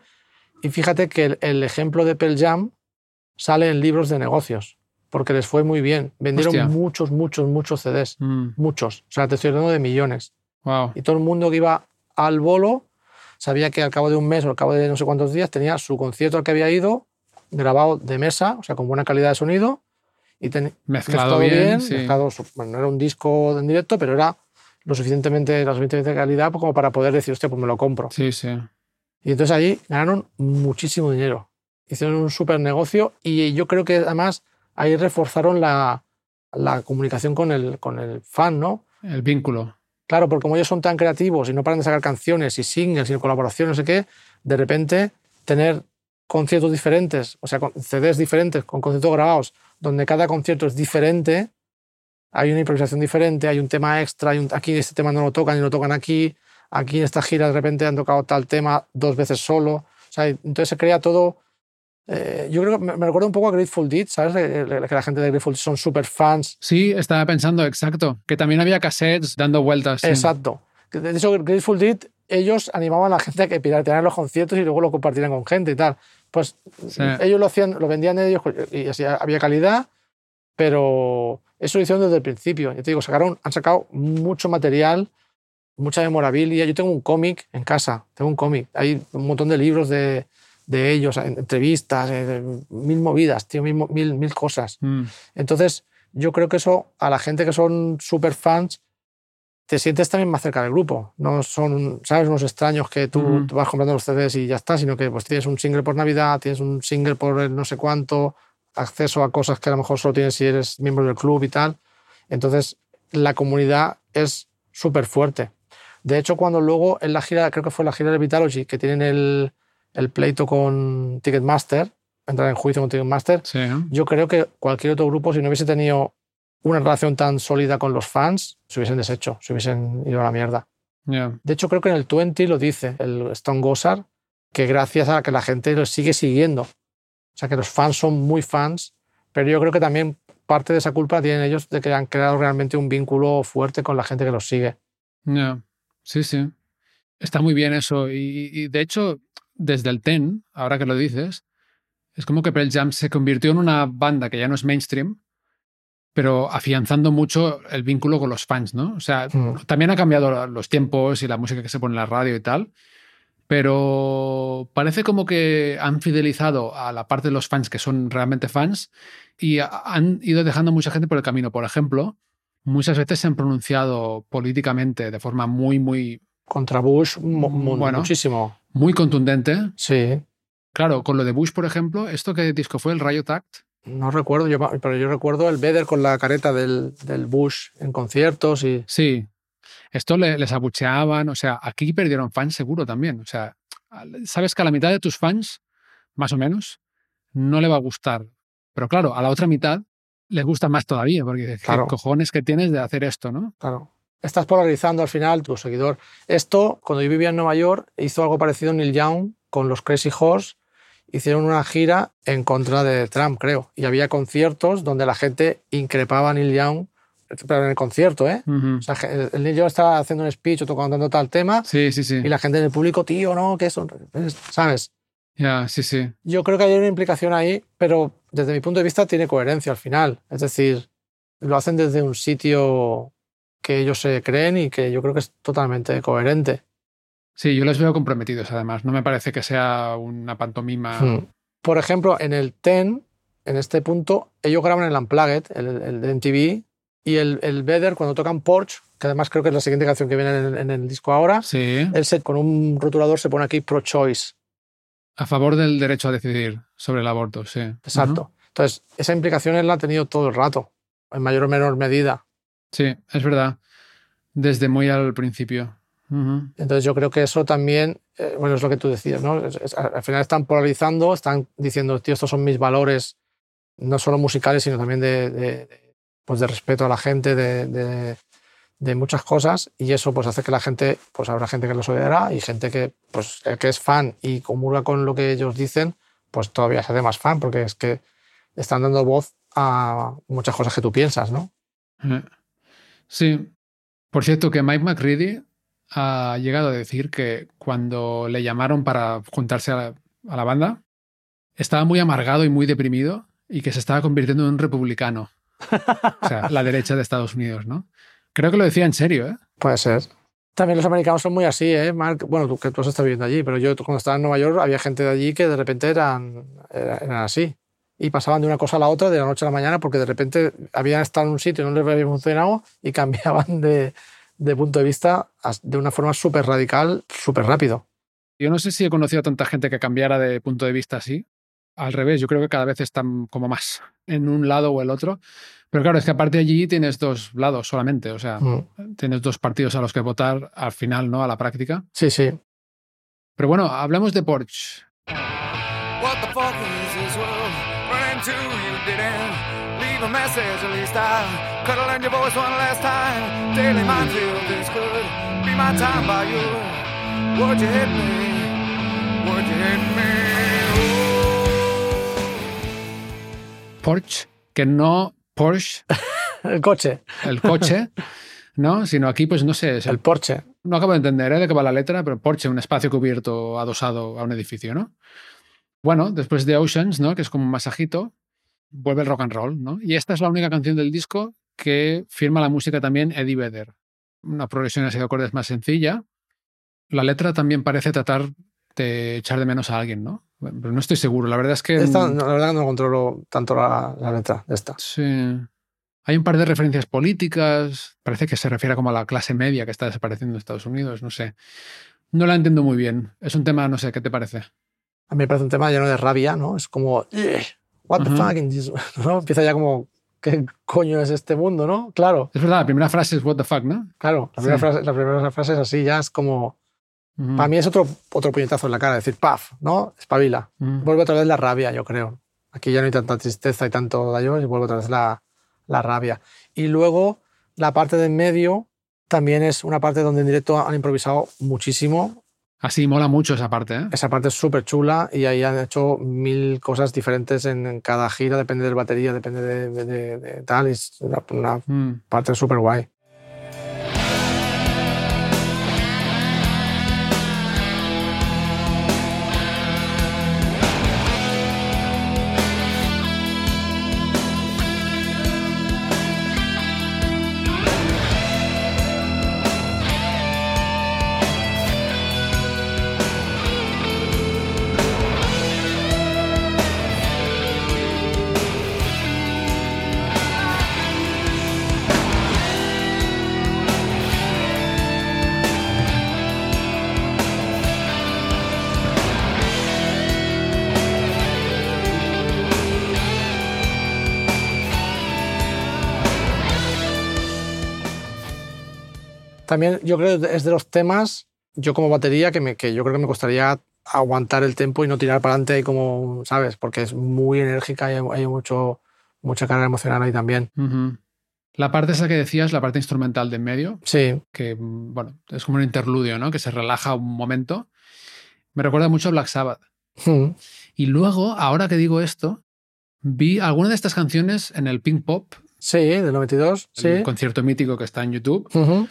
[0.61, 2.71] Y fíjate que el ejemplo de Pearl Jam
[3.37, 4.77] sale en libros de negocios,
[5.13, 6.11] porque les fue muy bien.
[6.17, 6.67] Vendieron Hostia.
[6.67, 8.15] muchos, muchos, muchos CDs.
[8.19, 9.01] Mm, Muchos.
[9.07, 10.33] O sea, te estoy hablando de millones.
[10.63, 10.91] wow.
[10.95, 12.87] Y todo el mundo que iba al bolo
[13.37, 15.51] sabía que al cabo de un mes o al cabo de no sé cuántos días
[15.51, 17.05] tenía su concierto al que había ido
[17.51, 19.81] grabado de mesa, o sea, con buena calidad de sonido
[20.39, 21.93] y ten- Mezclado bien, sí.
[21.93, 24.35] mezclado bueno, no era un disco en directo, pero era
[24.83, 28.09] lo suficientemente, la suficiente calidad como para poder decir, hostia, pues me lo compro.
[28.09, 28.47] Sí, sí.
[29.21, 31.49] Y entonces allí ganaron muchísimo dinero.
[31.87, 34.41] Hicieron un súper negocio y yo creo que además
[34.75, 36.03] ahí reforzaron la,
[36.51, 38.85] la comunicación con el, con el fan, ¿no?
[39.03, 39.75] El vínculo.
[40.07, 43.09] Claro, porque como ellos son tan creativos y no paran de sacar canciones y singles
[43.09, 44.05] y colaboraciones, no sé qué,
[44.43, 45.11] de repente
[45.45, 45.83] tener
[46.27, 51.49] conciertos diferentes, o sea, con CDs diferentes, con conciertos grabados, donde cada concierto es diferente,
[52.31, 55.31] hay una improvisación diferente, hay un tema extra, hay un- aquí este tema no lo
[55.31, 56.35] tocan y lo tocan aquí,
[56.71, 60.27] aquí en esta gira de repente han tocado tal tema dos veces solo, o sea,
[60.27, 61.37] entonces se crea todo...
[62.07, 64.33] eh, yo creo que me, me recuerda un poco a Grateful Dead, ¿sabes?
[64.33, 68.35] Que, que la gente de Grateful Dead son super fans Sí, estaba pensando, exacto, que
[68.37, 70.01] también había cassettes dando vueltas.
[70.01, 70.07] sí.
[70.07, 70.61] Exacto.
[70.91, 74.63] De hecho, Grateful Dead, ellos animaban a la gente a que piratearan los conciertos y
[74.63, 75.97] luego lo compartieran con gente y tal.
[76.29, 76.55] Pues
[76.87, 77.01] Sí.
[77.21, 79.87] ellos lo hacían, lo vendían ellos y así había calidad,
[80.55, 82.71] pero eso lo hicieron desde el principio.
[82.73, 85.09] Yo te digo, sacaron, han sacado mucho material,
[85.77, 86.65] mucha memorabilia.
[86.65, 88.67] Yo tengo un cómic en casa, tengo un cómic.
[88.73, 90.25] Hay un montón de libros de,
[90.65, 92.09] de ellos, en- entrevistas,
[92.69, 94.77] mil movidas, tío, mil, mil, mil cosas.
[94.81, 95.03] Mm,
[95.35, 98.81] Entonces, yo creo que eso a la gente que son super fans
[99.65, 101.13] te sientes también más cerca del grupo.
[101.17, 102.27] No son, ¿sabes?
[102.27, 103.47] Unos extraños que tú, Ujú.
[103.47, 105.95] tú vas comprando los CDs y ya está, sino que pues tienes un single por
[105.95, 108.35] Navidad, tienes un single por el no sé cuánto,
[108.75, 111.49] acceso a cosas que a lo mejor solo tienes si eres miembro del club y
[111.49, 111.77] tal.
[112.29, 112.77] Entonces,
[113.11, 115.51] la comunidad es súper fuerte.
[116.03, 118.77] De hecho, cuando luego en la gira, creo que fue la gira de Vitalogy, que
[118.77, 119.53] tienen el,
[119.93, 121.91] el pleito con Ticketmaster,
[122.25, 123.59] entrar en juicio con Ticketmaster, Sí.
[123.91, 126.15] yo creo que cualquier otro grupo, si no hubiese tenido
[126.63, 130.31] una relación tan sólida con los fans, se hubiesen deshecho, se hubiesen ido a la
[130.31, 130.67] mierda.
[131.43, 134.03] De hecho, creo que en el 20 lo dice el Stone Gossard,
[134.53, 136.61] que gracias a que la gente los sigue siguiendo.
[136.61, 136.67] O
[137.35, 138.93] sea, que los fans son muy fans,
[139.33, 142.37] pero yo creo que también parte de esa culpa tienen ellos de que han creado
[142.37, 144.77] realmente un vínculo fuerte con la gente que los sigue.
[146.03, 146.49] Sí, sí.
[147.19, 148.09] Está muy bien eso.
[148.09, 149.19] Y, y de hecho,
[149.55, 151.45] desde el Ten, ahora que lo dices,
[152.15, 155.19] es como que Pearl Jam se convirtió en una banda que ya no es mainstream,
[156.13, 158.93] pero afianzando mucho el vínculo con los fans, ¿no?
[158.95, 159.65] O sea, Mm.
[159.65, 162.39] también ha cambiado los tiempos y la música que se pone en la radio y
[162.39, 162.71] tal,
[163.47, 168.47] pero parece como que han fidelizado a la parte de los fans que son realmente
[168.49, 168.91] fans
[169.37, 171.51] y ha- han ido dejando mucha gente por el camino.
[171.51, 172.17] Por ejemplo,
[172.63, 177.99] muchas veces se han pronunciado políticamente de forma muy, muy, Contra Bush, Bueno.
[177.99, 178.57] muchísimo.
[178.73, 179.71] Muy contundente.
[179.75, 180.21] Sí.
[180.73, 182.93] Claro, con lo de Bush, por ejemplo, ¿esto qué disco fue?
[182.93, 183.57] ¿El Riot Act?
[183.85, 187.91] No recuerdo, yo, pero yo recuerdo el Vedder con la careta del, del Bush en
[187.91, 189.27] conciertos y Sí.
[189.91, 193.19] Esto le- les abucheaban, o sea, aquí perdieron fans seguro también.
[193.19, 193.55] O sea,
[194.25, 195.61] sabes que a la mitad de tus fans,
[196.15, 196.79] más o menos,
[197.33, 198.25] no le va a gustar.
[198.73, 199.81] Pero claro, a la otra mitad
[200.29, 201.83] les gusta más todavía, porque Claro.
[201.85, 203.53] ¿qué cojones que tienes de hacer esto, no?
[203.59, 203.92] Claro.
[204.23, 205.97] Estás polarizando al final tu seguidor.
[206.27, 210.09] Esto, cuando yo vivía en Nueva York, hizo algo parecido Neil Young con los Crazy
[210.17, 210.53] Horse.
[211.11, 213.71] Hicieron una gira en contra de Trump, creo.
[213.75, 216.87] Y había conciertos donde la gente increpaba a Neil Young,
[217.47, 218.41] pero en el concierto, ¿eh?
[218.47, 218.77] Ujú.
[218.77, 221.91] O sea, el el Neil Young estaba haciendo un speech o tocando tal tema Sí,
[221.91, 222.15] sí, sí.
[222.15, 223.85] y la gente en el público, tío, no, que eso,
[224.51, 224.91] ¿sabes?
[225.35, 226.11] Ya, sí, sí.
[226.23, 229.71] Yo creo que hay una implicación ahí, pero desde mi punto de vista tiene coherencia
[229.71, 230.21] al final.
[230.29, 230.89] Es decir,
[231.39, 233.12] lo hacen desde un sitio
[233.63, 236.61] que ellos se creen y que yo creo que es totalmente coherente.
[237.33, 238.85] Sí, yo les veo comprometidos, además.
[238.85, 240.99] No me parece que sea una pantomima.
[240.99, 241.27] Hmm.
[241.63, 243.03] Por ejemplo, en el TEN,
[243.45, 246.63] en este punto, ellos graban el Unplugged, el, el de MTV,
[247.05, 250.15] y el, el cuando tocan Porch, que además creo que es la siguiente canción que
[250.15, 253.45] viene en el, en el disco ahora, Sí, el set con un rotulador se pone
[253.45, 254.33] aquí pro-choice.
[255.15, 257.59] a favor del derecho a decidir sobre el aborto, sí.
[257.59, 258.31] Exacto.
[258.47, 260.71] Entonces, esa implicación él la ha tenido todo el rato,
[261.11, 262.25] en mayor o menor medida.
[262.73, 263.57] Sí, es verdad.
[264.33, 265.77] Desde muy al principio.
[266.57, 269.45] Entonces yo creo que eso también, eh, bueno, es lo que tú decías, ¿no?
[269.45, 273.15] Es- es- al final están polarizando, están diciendo, tío, estos son mis valores,
[273.77, 277.65] no solo musicales, sino también de, de- de, pues de respeto a la gente, de,
[277.67, 281.87] de- muchas cosas, y eso pues hace que la gente, pues habrá gente que los
[281.87, 285.55] odiará y gente que, pues, el que es fan y comulga con lo que ellos
[285.55, 285.95] dicen,
[286.31, 288.01] pues todavía se hace más fan, porque es que
[288.57, 291.49] están dando voz a muchas cosas que tú piensas, ¿no?
[292.03, 292.23] Eh,
[293.13, 293.53] Sí.
[294.09, 295.43] Por cierto, que Mike McCready
[295.91, 300.81] ha llegado a decir que cuando le llamaron para juntarse a la, banda,
[301.55, 305.29] estaba muy amargado y muy deprimido y que se estaba convirtiendo en un republicano.
[306.21, 307.85] O sea, la derecha de Estados Unidos, ¿no?
[308.33, 309.37] Creo que lo decía en serio, ¿eh?
[309.59, 310.01] Puede ser.
[310.55, 312.25] También los americanos son muy así, ¿eh, Mark?
[312.27, 314.79] Bueno, tú que tú has viviendo allí, pero yo cuando estaba en Nueva York había
[314.79, 317.55] gente de allí que de repente eran, era- eran así.
[318.05, 319.97] Y pasaban de una cosa a la otra de la noche a la mañana porque
[319.97, 323.93] de repente habían estado en un sitio y no les había funcionado y cambiaban de,
[324.37, 325.29] de punto de vista
[325.61, 327.87] de una forma súper radical, súper rápido.
[328.37, 330.97] Yo no sé si he conocido a tanta gente que cambiara de punto de vista
[330.97, 331.25] así.
[331.77, 334.89] Al revés, yo creo que cada vez están como más en un lado o el
[334.89, 335.21] otro.
[335.69, 338.11] Pero claro, es que aparte allí tienes dos lados solamente.
[338.11, 338.95] O sea, Mm.
[338.97, 341.23] tienes dos partidos a los que votar al final, ¿no?
[341.23, 341.85] A la práctica.
[341.93, 342.31] Sí, sí.
[343.37, 344.81] Pero bueno, hablemos de Porsche.
[345.07, 347.72] What the fuck is this world?
[348.25, 349.33] Into you didn't
[349.83, 350.59] leave a message.
[350.65, 353.55] At least I could have learned your voice one last time.
[353.55, 354.41] Daily minefield.
[354.47, 355.05] This could
[355.45, 356.45] be my time by you.
[357.39, 358.11] Would you hit me?
[359.27, 360.11] Would you hit me?
[363.81, 365.83] Porsche, que no Porsche,
[366.43, 367.89] El coche, el coche,
[368.55, 368.85] ¿no?
[368.85, 370.43] Sino aquí, pues no sé, es el- el Porsche.
[370.63, 371.39] no acabo de entender ¿eh?
[371.39, 374.91] de qué va la letra, pero Porsche, un espacio cubierto adosado a un edificio, ¿no?
[375.83, 377.13] Bueno, después de Oceans, ¿no?
[377.13, 378.13] Que es como un masajito,
[378.71, 379.79] vuelve el rock and roll, ¿no?
[379.81, 383.73] Y esta es la única canción del disco que firma la música también Eddie Vedder.
[384.23, 386.03] Una progresión así de acordes más sencilla.
[386.89, 388.29] La letra también parece tratar
[388.75, 390.23] de echar de menos a alguien, ¿no?
[390.39, 391.27] Bueno, Pero no estoy seguro.
[391.27, 391.75] La verdad es que.
[391.75, 394.75] Esta, no, la verdad que no controlo tanto la, la letra de esta.
[394.77, 395.03] Sí.
[396.05, 397.97] Hay un par de referencias políticas.
[398.03, 401.03] Parece que se refiere como a la clase media que está desapareciendo en Estados Unidos.
[401.03, 401.35] No sé.
[402.11, 403.11] No la entiendo muy bien.
[403.19, 404.43] Es un tema, no sé, ¿qué te parece?
[405.13, 406.57] A mí me parece un tema lleno de rabia, ¿no?
[406.57, 407.43] Es como, "Ugh,
[407.87, 408.71] what the fuck, is this?",
[409.05, 409.19] ¿no?
[409.19, 409.87] Empieza ya como
[410.21, 411.91] ¿qué coño es este mundo, no?
[411.93, 413.89] Claro, Es verdad, la primera frase es what the fuck, ¿no?
[413.97, 414.31] claro.
[414.35, 414.61] La primera, Sí.
[414.61, 416.55] frase, la primera frase es así, ya es como...
[417.17, 417.35] Ujú.
[417.35, 419.93] Para mí es otro, otro puñetazo en la cara, decir, paf, ¿no?
[419.99, 420.49] Espabila.
[420.59, 420.71] Ujú.
[420.85, 422.19] Vuelve otra vez la rabia, yo creo.
[422.51, 425.21] Aquí ya no hay tanta tristeza y tanto daño y vuelve otra vez la,
[425.67, 426.21] la rabia.
[426.55, 427.19] Y luego
[427.55, 428.67] la parte de en medio
[429.09, 432.22] también es una parte donde en directo han improvisado muchísimo.
[432.63, 433.87] Así mola mucho esa parte, ¿eh?
[433.91, 438.09] Esa parte es súper chula y ahí han hecho mil cosas diferentes en, en cada
[438.09, 440.69] gira, depende del batería, depende de, de- de- de tal.
[440.69, 442.03] y Es una, una Mm.
[442.07, 442.87] parte súper guay.
[489.53, 492.81] También yo creo que es de los temas, yo como batería, que, me, que yo
[492.83, 496.57] creo que me costaría aguantar el tempo y no tirar para adelante ahí como, ¿sabes?
[496.57, 498.81] Porque es muy enérgica y hay, hay mucho,
[499.21, 500.49] mucha carga emocional ahí también.
[500.57, 500.97] Ujú.
[501.53, 505.45] La parte esa que decías, la parte instrumental de en medio, Sí, que bueno, es
[505.45, 506.31] como un interludio, ¿no?
[506.31, 507.67] Que se relaja un momento.
[508.55, 509.61] Me recuerda mucho a Black Sabbath.
[510.07, 510.29] Mm,
[510.77, 512.41] Y luego, ahora que digo esto,
[513.01, 517.03] vi alguna de estas canciones en el Pink Pop, sí, del 92, el sí.
[517.03, 518.49] concierto mítico que está en YouTube.
[518.55, 518.87] Ujú.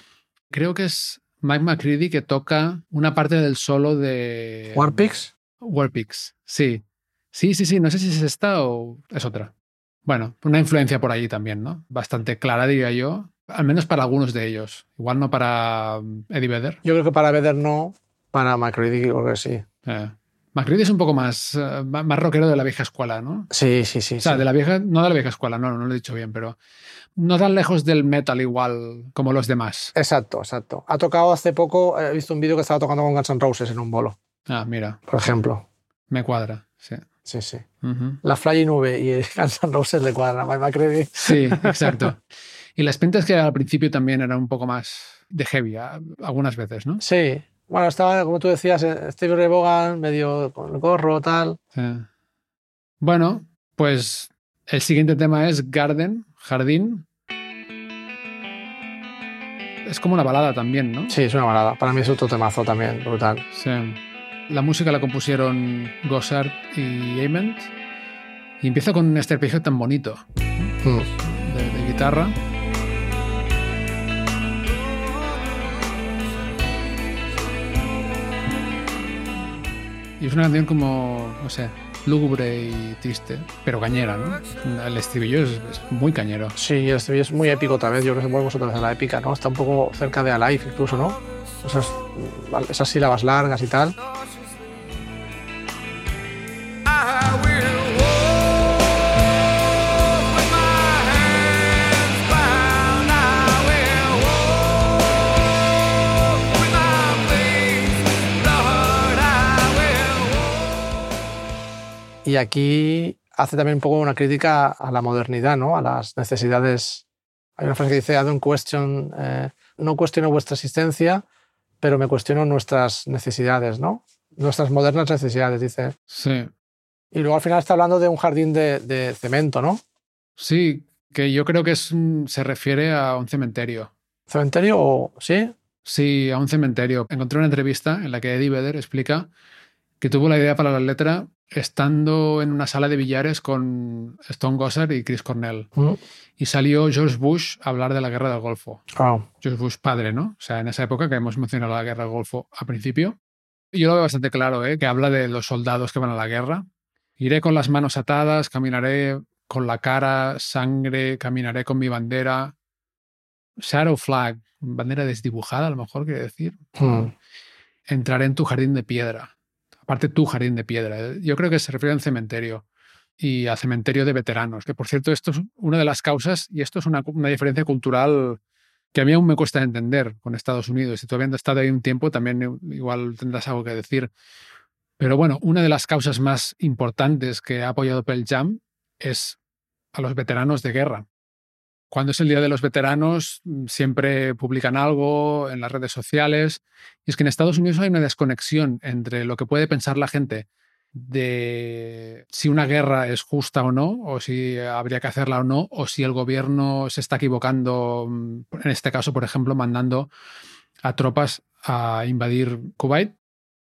[0.53, 5.37] Creo que es Mike McCready que toca una parte del solo de Warpix.
[5.61, 6.37] Warpix.
[6.45, 6.85] Sí.
[7.31, 7.81] Sí, sí, sí.
[7.81, 9.55] No sé si es esta o es otra.
[10.05, 11.85] Bueno, una influencia por allí también, ¿no?
[11.89, 13.31] Bastante clara, diría yo.
[13.49, 14.87] Al menos para algunos de ellos.
[14.99, 16.79] Igual no para um, Eddie Vedder.
[16.85, 17.95] Yo creo que para Vedder no,
[18.31, 19.63] para McCready creo que sí.
[19.87, 20.11] Eh,
[20.55, 23.47] McCready es un poco más, eh, más más rockero de la vieja escuela, ¿no?
[23.51, 24.17] Sí, sí, sí.
[24.17, 24.39] O sea, sí.
[24.39, 26.59] de la vieja, no de la vieja escuela, no, no lo he dicho bien, pero
[27.15, 29.93] no tan lejos del metal igual como los demás.
[29.95, 30.85] Exacto, exacto.
[30.89, 33.71] Ha tocado hace poco, he visto un vídeo que estaba tocando con Guns N' Roses
[33.71, 35.69] en un bolo, Ah, mira, por ejemplo.
[36.09, 36.67] me cuadra.
[36.77, 36.97] Sí.
[37.25, 37.59] Sí, sí.
[38.23, 41.09] La Fly Nube y Guns N' Roses le cuadran a Mike.
[41.13, 42.17] Sí, exacto.
[42.75, 46.87] Y las pintas que al principio también eran un poco más de heavy, algunas veces,
[46.87, 47.01] ¿no?
[47.01, 47.41] Sí.
[47.69, 51.57] Bueno, estaba, como tú decías, Steve Ray Vaughan, medio con el gorro, tal.
[51.75, 51.81] Sí.
[52.99, 53.45] Bueno,
[53.77, 54.29] pues
[54.67, 57.07] el siguiente tema es Garden, Jardín.
[59.86, 61.09] Es como una balada también, ¿no?
[61.11, 61.74] Sí, es una balada.
[61.74, 63.45] Para mí es otro temazo también, brutal.
[63.53, 63.70] Sí.
[64.49, 67.59] La música la compusieron Gossard y Ament.
[68.62, 70.14] Y empieza con este arpegio tan bonito
[70.84, 71.57] Mm.
[71.57, 72.28] de, de guitarra.
[80.20, 81.68] Y es una canción como, no sé,
[82.07, 84.85] lúgubre y triste, pero cañera, ¿no?
[84.87, 86.49] El estribillo es, es muy cañero.
[86.55, 88.05] Sí, el estribillo es muy épico otra vez.
[88.05, 89.33] Yo creo que volvemos otra vez a la épica, ¿no?
[89.33, 91.17] Está un poco cerca de Alive incluso, ¿no?
[91.67, 91.87] Esas,
[92.69, 93.95] esas sílabas largas y tal.
[112.33, 115.76] Y aquí hace también un poco una crítica a la modernidad, ¿no?
[115.76, 117.07] A las necesidades.
[117.57, 121.26] Hay una frase que dice, I don't question, eh, no cuestiono vuestra existencia,
[121.78, 124.07] pero me cuestiono nuestras necesidades, ¿no?
[124.35, 125.93] Nuestras modernas necesidades, dice.
[126.07, 126.49] Sí.
[127.11, 129.78] Y luego al final está hablando de un jardín de, de cemento, ¿no?
[130.35, 131.95] Sí, que yo creo que es,
[132.28, 133.93] se refiere a un cementerio.
[134.26, 135.53] ¿Cementerio o sí?
[135.85, 137.07] Sí, a un cementerio.
[137.11, 139.28] Encontré una entrevista en la que Eddie Vedder explica
[139.99, 144.57] que tuvo la idea para la letra estando en una sala de billares con Stone
[144.57, 145.69] Gossard y Chris Cornell.
[145.75, 145.95] Mm.
[146.37, 148.83] Y salió George Bush a hablar de la guerra del Golfo.
[148.99, 149.29] Wow.
[149.41, 150.35] George Bush padre, ¿no?
[150.39, 153.19] O sea, en esa época que hemos mencionado la guerra del Golfo al principio.
[153.71, 154.79] Yo lo veo bastante claro, ¿eh?
[154.79, 156.67] que habla de los soldados que van a la guerra.
[157.17, 162.57] Iré con las manos atadas, caminaré con la cara, sangre, caminaré con mi bandera.
[163.57, 166.59] Shadow flag, bandera desdibujada, a lo mejor quiere decir.
[166.79, 167.09] Mm.
[167.87, 169.37] Entraré en tu jardín de piedra.
[169.83, 171.14] Aparte, tu jardín de piedra.
[171.20, 172.66] Yo creo que se refiere a un cementerio
[173.16, 174.64] y al cementerio de veteranos.
[174.64, 177.64] Que por cierto, esto es una de las causas, y esto es una, una diferencia
[177.64, 178.41] cultural
[178.93, 181.01] que a mí aún me cuesta entender con Estados Unidos.
[181.01, 184.11] Si tú habiendo estado ahí un tiempo, también igual tendrás algo que decir.
[184.99, 188.61] Pero bueno, una de las causas más importantes que ha apoyado Pearl Jam
[188.99, 189.39] es
[189.93, 191.07] a los veteranos de guerra.
[191.93, 196.62] Cuando es el Día de los Veteranos, mm, siempre publican algo en las redes sociales.
[197.05, 200.09] Y es que en Estados Unidos hay una desconexión entre lo que puede pensar la
[200.09, 200.49] gente
[200.95, 205.68] de si una guerra es justa o no, o si habría que hacerla o no,
[205.70, 210.09] o si el gobierno se está equivocando, mm, en este caso, por ejemplo, mandando
[210.82, 213.16] a tropas a invadir Kuwait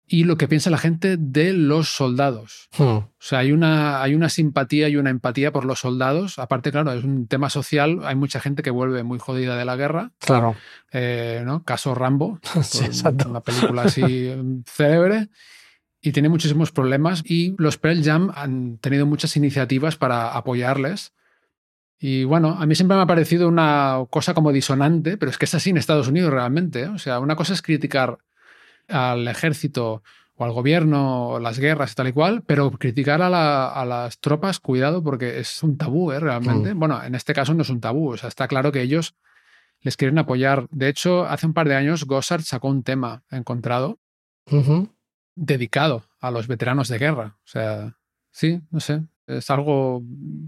[0.08, 2.68] y lo que piensa la gente de los soldados.
[2.76, 2.82] Hmm.
[2.82, 6.38] O sea, hay una, hay una simpatía y una empatía por los soldados.
[6.38, 8.00] Aparte, claro, es un tema social.
[8.04, 10.12] Hay mucha gente que vuelve muy jodida de la guerra.
[10.18, 10.56] Claro.
[10.92, 11.62] Eh, ¿no?
[11.62, 13.28] Caso Rambo, Sí, exacto.
[13.28, 14.32] una película así
[14.66, 15.28] célebre.
[16.00, 17.22] Y tiene muchísimos problemas.
[17.24, 21.12] Y los Pearl Jam han tenido muchas iniciativas para apoyarles.
[22.00, 25.46] Y bueno, a mí siempre me ha parecido una cosa como disonante, pero es que
[25.46, 26.82] es así en Estados Unidos realmente.
[26.82, 26.88] ¿eh?
[26.88, 28.18] O sea, una cosa es criticar
[28.88, 30.02] al ejército
[30.36, 33.84] o al gobierno, o las guerras y tal y cual, pero criticar a, la- a
[33.84, 36.20] las tropas, cuidado, porque es un tabú, ¿eh?
[36.20, 36.70] Realmente.
[36.74, 39.16] Bueno, en este caso no es un tabú, o sea, está claro que ellos
[39.80, 40.66] les quieren apoyar.
[40.70, 43.98] De hecho, hace un par de años Gossard sacó un tema encontrado
[45.34, 47.36] dedicado a los veteranos de guerra.
[47.44, 47.96] O sea,
[48.30, 49.02] sí, no sé.
[49.26, 50.02] Es algo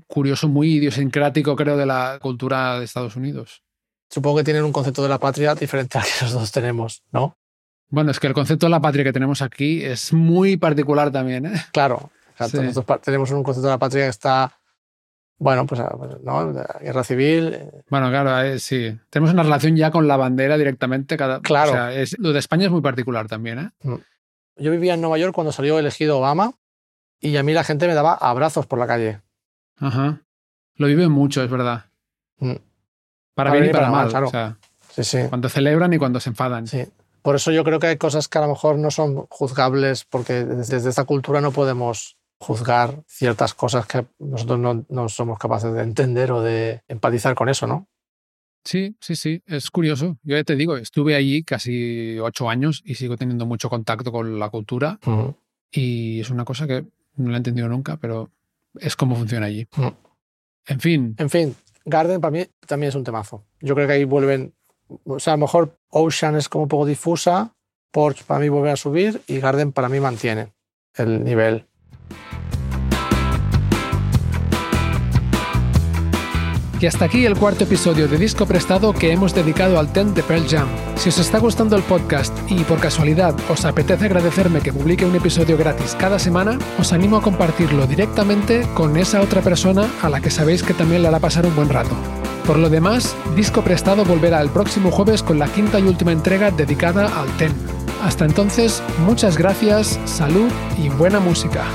[0.06, 3.62] curioso, muy idiosincrático, creo, de la cultura de Estados Unidos.
[4.08, 7.36] Supongo que tienen un concepto de la patria diferente al que nosotros tenemos, ¿no?
[7.90, 11.46] Bueno, es que el concepto de la patria que tenemos aquí es muy particular también.
[11.46, 11.52] ¿eh?
[11.72, 12.10] Claro.
[12.48, 12.56] Sí.
[12.58, 14.52] Nosotros tenemos un concepto de la patria que está,
[15.38, 16.52] bueno, pues, ah, pues, ¿no?
[16.52, 17.52] La guerra civil.
[17.54, 18.96] eh, Bueno, claro, eh, sí.
[19.10, 21.16] Tenemos una relación ya con la bandera directamente.
[21.18, 21.70] Cada, Claro.
[21.70, 23.58] o sea, es- lo de España es muy particular también.
[23.58, 23.98] ¿eh?
[24.56, 26.52] Yo vivía en Nueva York cuando salió elegido Obama
[27.20, 29.20] y a mí la gente me daba abrazos por la calle.
[29.78, 30.20] Ajá.
[30.76, 31.86] Lo viven mucho, es verdad.
[32.38, 32.54] Mm.
[33.34, 34.08] Para, bien y para, mal.
[34.08, 34.28] claro.
[34.28, 34.56] O sea,
[34.90, 35.18] Sí, sí.
[35.28, 36.66] cuando celebran y cuando se enfadan.
[36.66, 36.86] Sí.
[37.22, 40.44] Por eso yo creo que hay cosas que a lo mejor no son juzgables porque
[40.44, 45.82] desde, esta cultura no podemos juzgar ciertas cosas que nosotros no, no somos capaces de
[45.82, 47.88] entender o de empatizar con eso, ¿no?
[48.64, 50.18] Sí, sí, sí, es curioso.
[50.22, 54.38] Yo ya te digo, estuve allí casi ocho años y sigo teniendo mucho contacto con
[54.38, 54.98] la cultura
[55.70, 56.84] y es una cosa que
[57.16, 58.30] no la he entendido nunca, pero
[58.78, 59.66] es como funciona allí.
[60.66, 63.44] En fin, En fin, Garden para mí también es un temazo.
[63.60, 64.54] Yo creo que ahí vuelven,
[65.04, 67.54] o sea, a lo mejor Ocean es como un poco difusa,
[67.90, 70.52] Porch para mí vuelve a subir y Garden para mí mantiene
[70.94, 71.66] el nivel.
[76.80, 80.22] Y hasta aquí el cuarto episodio de Disco Prestado que hemos dedicado al TEN de
[80.22, 80.66] Pearl Jam.
[80.96, 85.14] Si os está gustando el podcast y por casualidad os apetece agradecerme que publique un
[85.14, 90.22] episodio gratis cada semana, os animo a compartirlo directamente con esa otra persona a la
[90.22, 91.94] que sabéis que también le hará pasar un buen rato.
[92.46, 96.50] Por lo demás, Disco Prestado volverá el próximo jueves con la quinta y última entrega
[96.50, 97.52] dedicada al TEN.
[98.02, 101.66] Hasta entonces, muchas gracias, salud y buena música.